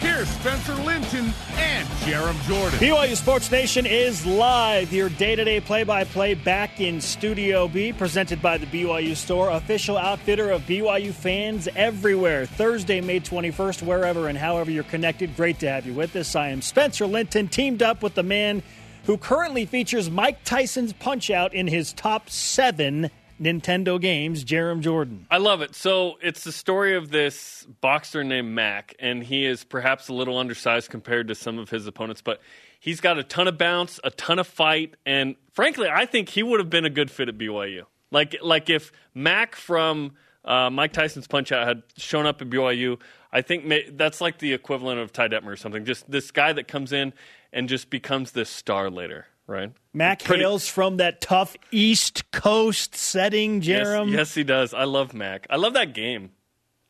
[0.00, 2.78] here's Spencer Linton and Jarom Jordan.
[2.78, 7.68] BYU Sports Nation is live, your day to day play by play back in Studio
[7.68, 12.46] B, presented by the BYU Store, official outfitter of BYU fans everywhere.
[12.46, 15.36] Thursday, May 21st, wherever and however you're connected.
[15.36, 16.34] Great to have you with us.
[16.34, 18.62] I am Spencer Linton, teamed up with the man
[19.04, 23.10] who currently features Mike Tyson's Punch Out in his top seven
[23.40, 25.26] Nintendo games, Jarom Jordan.
[25.30, 25.74] I love it.
[25.74, 30.38] So it's the story of this boxer named Mac, and he is perhaps a little
[30.38, 32.40] undersized compared to some of his opponents, but
[32.80, 36.42] he's got a ton of bounce, a ton of fight, and frankly, I think he
[36.42, 37.84] would have been a good fit at BYU.
[38.10, 40.12] Like, like if Mac from
[40.44, 42.98] uh, Mike Tyson's Punch Out had shown up at BYU,
[43.32, 45.84] I think may, that's like the equivalent of Ty Detmer or something.
[45.84, 47.12] Just this guy that comes in
[47.52, 49.72] and just becomes this star later right?
[49.92, 54.10] Mac Pretty, hails from that tough East Coast setting, Jarom.
[54.10, 54.72] Yes, yes, he does.
[54.74, 55.46] I love Mac.
[55.50, 56.30] I love that game.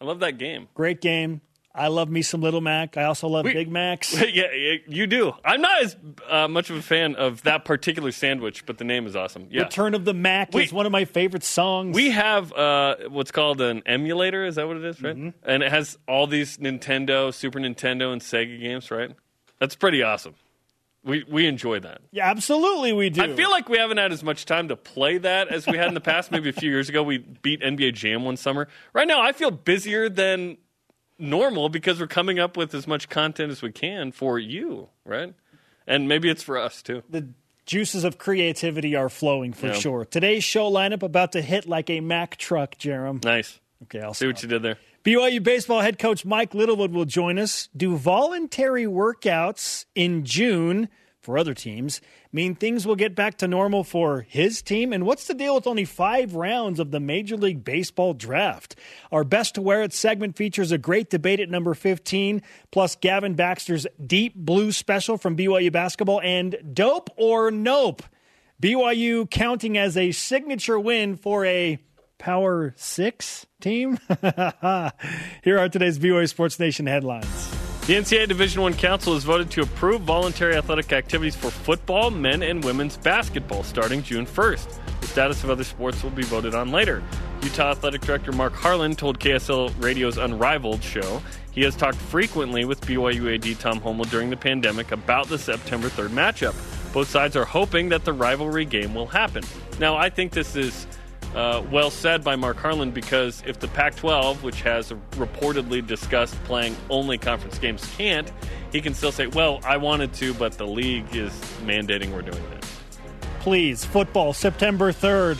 [0.01, 0.69] I love that game.
[0.75, 1.41] Great game.
[1.75, 2.97] I love me some Little Mac.
[2.97, 4.21] I also love we, Big Macs.
[4.29, 5.33] Yeah, you do.
[5.45, 5.97] I'm not as
[6.29, 9.47] uh, much of a fan of that particular sandwich, but the name is awesome.
[9.51, 9.63] Yeah.
[9.63, 11.95] Return of the Mac we, is one of my favorite songs.
[11.95, 14.45] We have uh, what's called an emulator.
[14.45, 15.17] Is that what it is, right?
[15.17, 15.49] Mm-hmm.
[15.49, 19.13] And it has all these Nintendo, Super Nintendo, and Sega games, right?
[19.61, 20.35] That's pretty awesome.
[21.05, 22.01] We we enjoy that.
[22.11, 23.23] Yeah, absolutely we do.
[23.23, 25.89] I feel like we haven't had as much time to play that as we had
[25.89, 26.31] in the past.
[26.33, 28.69] Maybe a few years ago we beat NBA Jam one summer.
[28.93, 30.59] Right now I feel busier than
[31.19, 35.35] normal because we're coming up with as much content as we can for you, right?
[35.87, 37.03] And maybe it's for us too.
[37.09, 37.29] The
[37.65, 39.75] juices of creativity are flowing for yeah.
[39.75, 40.05] sure.
[40.05, 43.23] Today's show lineup about to hit like a Mack truck, Jarom.
[43.25, 43.61] Nice.
[43.85, 44.35] Okay, I'll see stop.
[44.35, 44.79] what you did there.
[45.05, 47.69] BYU baseball head coach Mike Littlewood will join us.
[47.77, 50.89] Do voluntary workouts in June
[51.21, 52.01] for other teams
[52.33, 54.93] mean things will get back to normal for his team?
[54.93, 58.75] And what's the deal with only five rounds of the Major League Baseball draft?
[59.13, 63.35] Our Best to Wear It segment features a great debate at number 15, plus Gavin
[63.35, 68.03] Baxter's Deep Blue special from BYU basketball and Dope or Nope.
[68.61, 71.79] BYU counting as a signature win for a
[72.19, 73.99] Power Six team?
[75.43, 77.51] Here are today's BYU Sports Nation headlines.
[77.87, 82.43] The NCAA Division One Council has voted to approve voluntary athletic activities for football, men,
[82.43, 85.01] and women's basketball starting June 1st.
[85.01, 87.03] The status of other sports will be voted on later.
[87.41, 92.81] Utah Athletic Director Mark Harlan told KSL Radio's Unrivaled show he has talked frequently with
[92.83, 96.93] BYU AD Tom Holmoe during the pandemic about the September 3rd matchup.
[96.93, 99.45] Both sides are hoping that the rivalry game will happen.
[99.79, 100.87] Now, I think this is
[101.35, 106.35] uh, well said by Mark Harlan because if the Pac 12, which has reportedly discussed
[106.45, 108.31] playing only conference games, can't,
[108.73, 111.33] he can still say, well, I wanted to, but the league is
[111.65, 112.67] mandating we're doing that.
[113.41, 115.39] Please, football, September 3rd.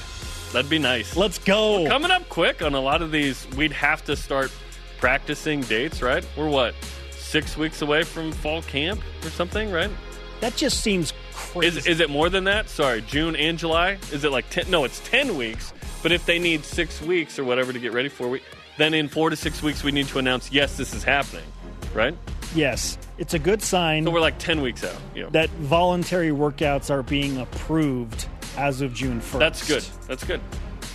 [0.53, 1.17] That'd be nice.
[1.17, 1.83] Let's go.
[1.83, 3.47] We're coming up quick on a lot of these.
[3.57, 4.51] We'd have to start
[4.99, 6.27] practicing dates, right?
[6.37, 6.75] We're what,
[7.11, 9.91] six weeks away from fall camp or something, right?
[10.41, 11.79] That just seems crazy.
[11.79, 12.69] Is, is it more than that?
[12.69, 13.99] Sorry, June and July?
[14.13, 14.71] Is it like 10?
[14.71, 15.73] No, it's 10 weeks.
[16.03, 18.43] But if they need six weeks or whatever to get ready for, we,
[18.77, 21.45] then in four to six weeks, we need to announce, yes, this is happening,
[21.93, 22.17] right?
[22.55, 22.99] Yes.
[23.19, 24.05] It's a good sign.
[24.05, 24.97] So we're like 10 weeks out.
[25.15, 25.29] Yeah.
[25.31, 28.27] That voluntary workouts are being approved
[28.57, 29.39] as of June 1st.
[29.39, 29.85] That's good.
[30.07, 30.41] That's good.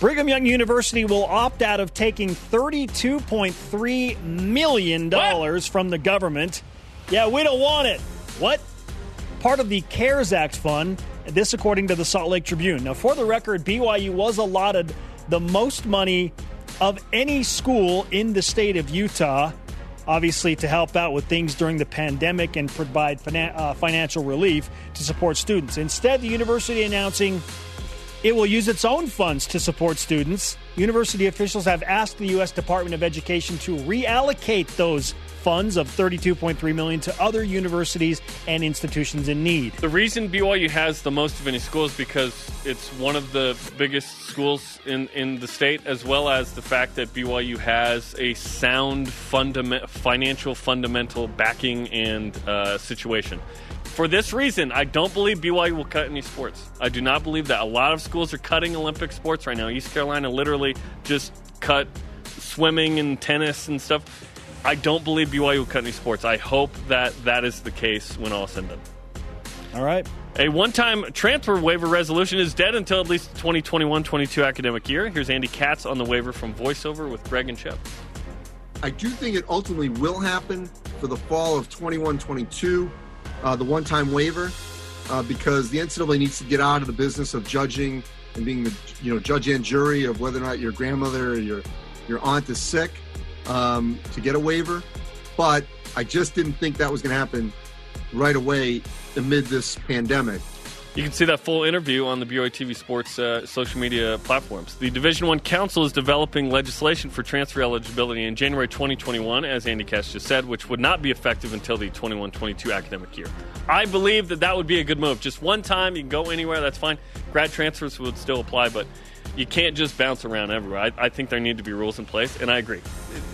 [0.00, 5.62] Brigham Young University will opt out of taking $32.3 million what?
[5.64, 6.62] from the government.
[7.10, 8.00] Yeah, we don't want it.
[8.38, 8.60] What?
[9.40, 12.84] Part of the CARES Act fund this, according to the Salt Lake Tribune.
[12.84, 14.94] Now, for the record, BYU was allotted
[15.28, 16.32] the most money
[16.80, 19.52] of any school in the state of Utah,
[20.06, 25.02] obviously to help out with things during the pandemic and provide uh, financial relief to
[25.02, 25.78] support students.
[25.78, 27.40] Instead, the university announcing
[28.22, 30.56] it will use its own funds to support students.
[30.76, 32.50] University officials have asked the U.S.
[32.50, 39.28] Department of Education to reallocate those funds of 32.3 million to other universities and institutions
[39.28, 39.74] in need.
[39.74, 43.54] The reason BYU has the most of any schools is because it's one of the
[43.76, 48.32] biggest schools in, in the state, as well as the fact that BYU has a
[48.32, 53.38] sound fundament, financial fundamental backing and uh, situation.
[53.84, 56.70] For this reason, I don't believe BYU will cut any sports.
[56.80, 57.60] I do not believe that.
[57.60, 59.68] A lot of schools are cutting Olympic sports right now.
[59.68, 61.86] East Carolina literally just cut
[62.24, 64.30] swimming and tennis and stuff
[64.64, 66.24] I don't believe BYU will cut any sports.
[66.24, 68.80] I hope that that is the case when all is said and done.
[69.74, 70.06] All right.
[70.36, 74.88] A one time transfer waiver resolution is dead until at least the 2021 22 academic
[74.88, 75.08] year.
[75.08, 77.78] Here's Andy Katz on the waiver from VoiceOver with Greg and Shep.
[78.82, 80.66] I do think it ultimately will happen
[80.98, 82.90] for the fall of 21 22.
[83.42, 84.50] uh, the one-time waiver
[85.10, 88.02] uh, because the NCAA needs to get out of the business of judging
[88.34, 91.36] and being the you know judge and jury of whether or not your grandmother or
[91.36, 91.62] your
[92.08, 92.90] your aunt is sick
[93.46, 94.82] um, to get a waiver.
[95.36, 95.64] But
[95.96, 97.52] I just didn't think that was going to happen
[98.12, 98.82] right away
[99.16, 100.40] amid this pandemic.
[100.94, 104.76] You can see that full interview on the BYU TV Sports uh, social media platforms.
[104.76, 109.82] The Division One Council is developing legislation for transfer eligibility in January 2021, as Andy
[109.82, 113.26] Katz just said, which would not be effective until the 21-22 academic year.
[113.68, 115.18] I believe that that would be a good move.
[115.18, 116.60] Just one time, you can go anywhere.
[116.60, 116.98] That's fine.
[117.32, 118.86] Grad transfers would still apply, but
[119.36, 120.80] you can't just bounce around everywhere.
[120.80, 122.80] I, I think there need to be rules in place, and I agree.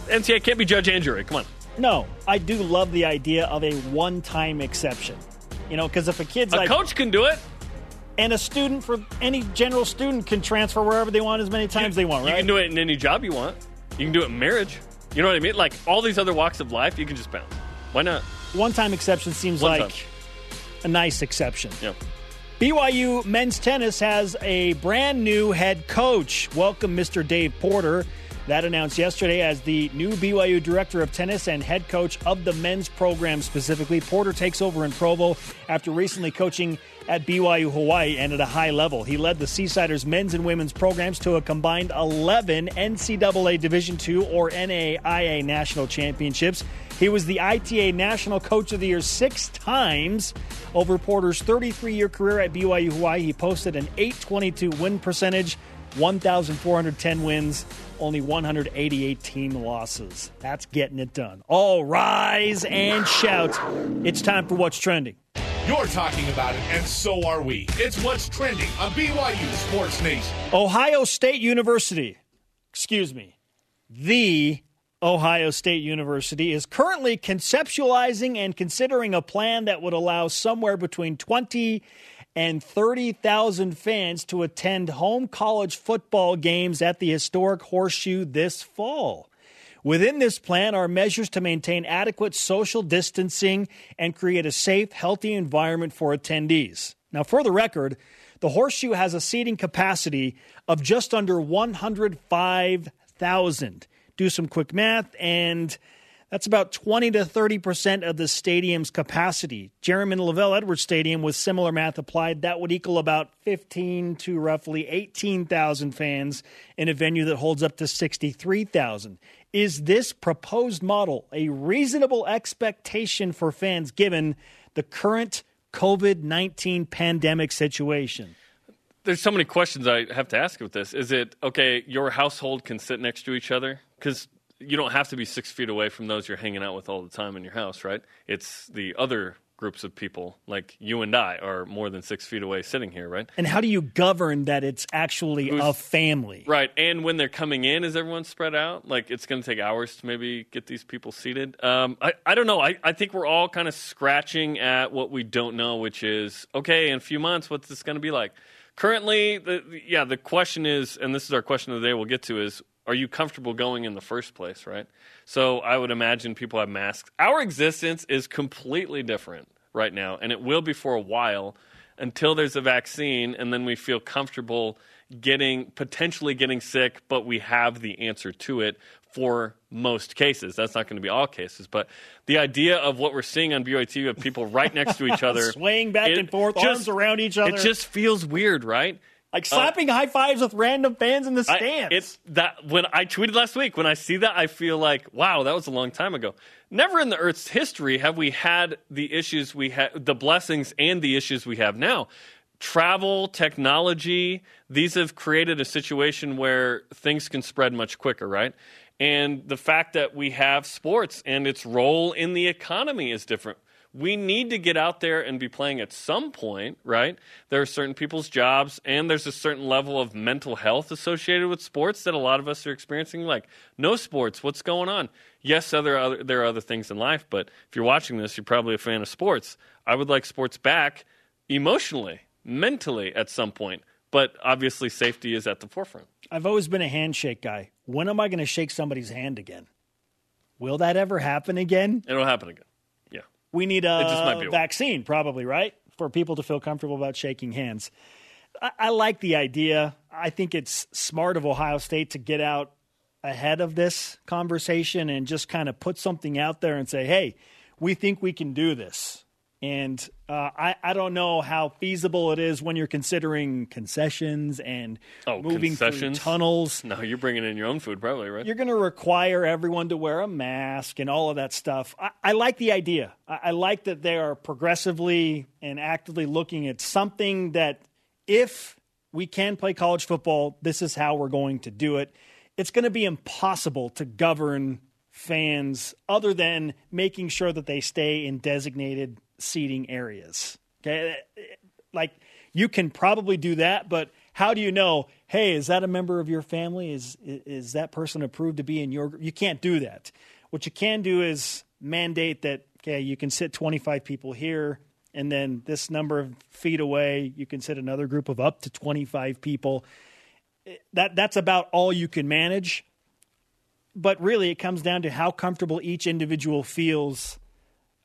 [0.08, 1.24] NCAA can't be judge and jury.
[1.24, 1.44] Come on.
[1.78, 5.16] No, I do love the idea of a one-time exception.
[5.70, 7.38] You know, because if a kid's a like coach can do it,
[8.18, 11.96] and a student for any general student can transfer wherever they want as many times
[11.96, 12.32] you, they want, right?
[12.32, 13.56] You can do it in any job you want.
[13.98, 14.78] You can do it in marriage.
[15.14, 15.54] You know what I mean?
[15.54, 17.52] Like all these other walks of life, you can just bounce.
[17.92, 18.22] Why not?
[18.52, 20.06] One-time exception seems One like time.
[20.84, 21.70] a nice exception.
[21.80, 21.92] Yeah.
[22.60, 26.54] BYU men's tennis has a brand new head coach.
[26.54, 27.26] Welcome, Mr.
[27.26, 28.04] Dave Porter.
[28.48, 32.52] That announced yesterday as the new BYU director of tennis and head coach of the
[32.52, 34.02] men's program specifically.
[34.02, 35.38] Porter takes over in Provo
[35.70, 36.76] after recently coaching
[37.08, 39.04] at BYU Hawaii and at a high level.
[39.04, 44.30] He led the Seasiders men's and women's programs to a combined 11 NCAA Division II
[44.30, 46.62] or NAIA national championships.
[47.00, 50.34] He was the ITA National Coach of the Year six times.
[50.74, 55.56] Over Porter's 33 year career at BYU Hawaii, he posted an 822 win percentage,
[55.96, 57.64] 1,410 wins,
[58.00, 60.30] only 188 team losses.
[60.40, 61.42] That's getting it done.
[61.48, 63.58] All rise and shout.
[64.04, 65.16] It's time for What's Trending.
[65.66, 67.64] You're talking about it, and so are we.
[67.76, 70.36] It's what's trending on BYU Sports Nation.
[70.52, 72.18] Ohio State University,
[72.68, 73.38] excuse me,
[73.88, 74.62] the
[75.02, 81.16] Ohio State University is currently conceptualizing and considering a plan that would allow somewhere between
[81.16, 81.82] 20
[82.36, 89.30] and 30,000 fans to attend home college football games at the historic Horseshoe this fall.
[89.82, 93.68] Within this plan are measures to maintain adequate social distancing
[93.98, 96.94] and create a safe, healthy environment for attendees.
[97.10, 97.96] Now, for the record,
[98.40, 100.36] the Horseshoe has a seating capacity
[100.68, 103.86] of just under 105,000.
[104.20, 105.74] Do some quick math, and
[106.28, 109.70] that's about 20 to 30 percent of the stadium's capacity.
[109.80, 114.86] Jeremy LaVell Edwards Stadium, with similar math applied, that would equal about 15 to roughly
[114.88, 116.42] 18,000 fans
[116.76, 119.16] in a venue that holds up to 63,000.
[119.54, 124.36] Is this proposed model a reasonable expectation for fans given
[124.74, 128.36] the current COVID 19 pandemic situation?
[129.04, 130.92] There's so many questions I have to ask with this.
[130.92, 131.82] Is it okay?
[131.86, 134.26] Your household can sit next to each other because
[134.58, 137.02] you don't have to be six feet away from those you're hanging out with all
[137.02, 138.02] the time in your house, right?
[138.26, 142.42] It's the other groups of people, like you and I, are more than six feet
[142.42, 143.28] away sitting here, right?
[143.36, 146.44] And how do you govern that it's actually Who's- a family?
[146.46, 146.70] Right.
[146.78, 148.88] And when they're coming in, is everyone spread out?
[148.88, 151.62] Like it's going to take hours to maybe get these people seated.
[151.62, 152.60] Um, I, I don't know.
[152.60, 156.46] I, I think we're all kind of scratching at what we don't know, which is
[156.54, 158.32] okay, in a few months, what's this going to be like?
[158.76, 161.92] Currently, the, the- yeah, the question is, and this is our question of the day
[161.92, 164.84] we'll get to, is are you comfortable going in the first place, right?
[165.24, 167.08] So I would imagine people have masks.
[167.20, 171.54] Our existence is completely different right now, and it will be for a while
[171.98, 174.76] until there's a vaccine, and then we feel comfortable
[175.20, 178.76] getting potentially getting sick, but we have the answer to it
[179.12, 180.56] for most cases.
[180.56, 181.88] That's not going to be all cases, but
[182.26, 185.22] the idea of what we're seeing on BYU TV of people right next to each
[185.30, 187.54] other, Swaying back it and forth, just- arms around each other.
[187.54, 188.98] It just feels weird, right?
[189.32, 191.88] Like uh, slapping high fives with random fans in the I- stands.
[191.96, 195.42] it's that when I tweeted last week, when I see that, I feel like, wow,
[195.44, 196.34] that was a long time ago.
[196.70, 201.00] Never in the Earth's history have we had the issues we had, the blessings and
[201.02, 202.08] the issues we have now.
[202.58, 208.54] Travel, technology, these have created a situation where things can spread much quicker, right?
[208.98, 213.58] And the fact that we have sports and its role in the economy is different
[213.92, 217.18] we need to get out there and be playing at some point, right?
[217.48, 221.60] There are certain people's jobs, and there's a certain level of mental health associated with
[221.60, 223.22] sports that a lot of us are experiencing.
[223.22, 225.08] Like, no sports, what's going on?
[225.42, 228.44] Yes, other, other there are other things in life, but if you're watching this, you're
[228.44, 229.56] probably a fan of sports.
[229.86, 231.04] I would like sports back
[231.48, 233.82] emotionally, mentally at some point,
[234.12, 236.06] but obviously safety is at the forefront.
[236.30, 237.70] I've always been a handshake guy.
[237.86, 239.66] When am I going to shake somebody's hand again?
[240.60, 242.04] Will that ever happen again?
[242.06, 242.64] It'll happen again.
[243.52, 245.74] We need It just might a a- vaccine, probably, right?
[245.98, 247.90] For people to feel comfortable about shaking hands.
[248.60, 249.96] I, I like the idea.
[250.10, 252.72] I think it's smart of Ohio State to get out
[253.22, 257.36] ahead of this conversation and just kind of put something out there and say, hey,
[257.78, 259.24] we think we can do this.
[259.62, 264.98] And uh, I, I don't know how feasible it is when you're considering concessions and
[265.26, 266.18] Oh, moving concessions?
[266.18, 266.82] through tunnels.
[266.90, 268.46] No, you're bringing in your own food, probably, right?
[268.46, 271.94] You're going to require everyone to wear a mask and all of that stuff.
[271.98, 273.12] I, I like the idea.
[273.28, 277.82] I, I like that they are progressively and actively looking at something that
[278.26, 278.76] if
[279.12, 282.14] we can play college football, this is how we're going to do it.
[282.56, 288.24] It's going to be impossible to govern fans other than making sure that they stay
[288.24, 290.58] in designated seating areas.
[290.82, 291.16] Okay?
[291.92, 292.12] Like
[292.52, 296.20] you can probably do that, but how do you know, hey, is that a member
[296.20, 296.92] of your family?
[296.92, 299.22] Is is that person approved to be in your group?
[299.22, 300.10] You can't do that.
[300.50, 304.78] What you can do is mandate that okay, you can sit 25 people here
[305.12, 308.70] and then this number of feet away you can sit another group of up to
[308.70, 309.84] 25 people.
[310.92, 312.84] That that's about all you can manage.
[313.96, 317.38] But really it comes down to how comfortable each individual feels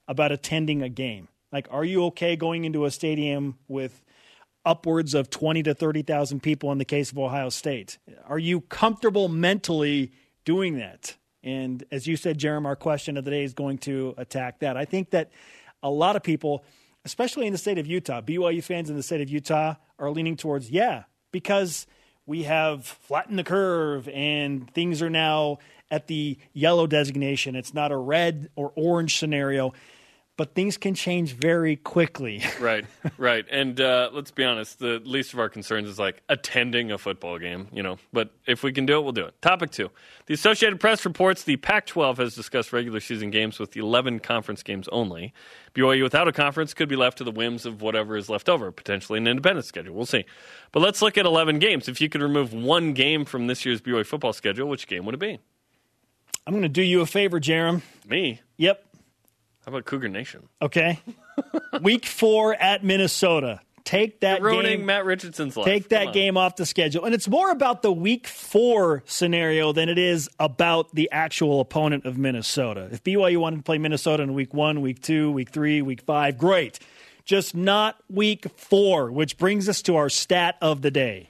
[0.07, 1.27] about attending a game.
[1.51, 4.03] Like, are you okay going into a stadium with
[4.65, 7.97] upwards of 20 to 30,000 people in the case of Ohio State?
[8.27, 10.11] Are you comfortable mentally
[10.43, 11.15] doing that?
[11.43, 14.75] And as you said, Jeremy, our question of the day is going to attack that.
[14.75, 15.31] I think that
[15.83, 16.63] a lot of people,
[17.05, 20.35] especially in the state of Utah, BYU fans in the state of Utah are leaning
[20.35, 21.85] towards, yeah, because
[22.25, 25.59] we have flattened the curve and things are now
[25.91, 27.55] at the yellow designation.
[27.55, 29.73] It's not a red or orange scenario,
[30.37, 32.43] but things can change very quickly.
[32.59, 32.85] right,
[33.17, 33.45] right.
[33.49, 37.39] And uh, let's be honest, the least of our concerns is like attending a football
[37.39, 37.97] game, you know.
[38.11, 39.41] But if we can do it, we'll do it.
[39.41, 39.89] Topic two.
[40.25, 44.61] The Associated Press reports the Pac 12 has discussed regular season games with 11 conference
[44.63, 45.33] games only.
[45.73, 48.71] BYU without a conference could be left to the whims of whatever is left over,
[48.71, 49.95] potentially an independent schedule.
[49.95, 50.25] We'll see.
[50.71, 51.87] But let's look at 11 games.
[51.87, 55.15] If you could remove one game from this year's BYU football schedule, which game would
[55.15, 55.39] it be?
[56.47, 57.81] I'm going to do you a favor, Jarom.
[58.07, 58.39] Me?
[58.57, 58.84] Yep.
[59.65, 60.47] How about Cougar Nation?
[60.61, 60.99] Okay.
[61.81, 63.61] Week four at Minnesota.
[63.83, 64.85] Take that You're ruining game.
[64.85, 65.65] Matt Richardson's life.
[65.65, 67.05] Take that game off the schedule.
[67.05, 72.05] And it's more about the week four scenario than it is about the actual opponent
[72.05, 72.89] of Minnesota.
[72.91, 76.35] If BYU wanted to play Minnesota in week one, week two, week three, week five,
[76.39, 76.79] great.
[77.25, 81.29] Just not week four, which brings us to our stat of the day.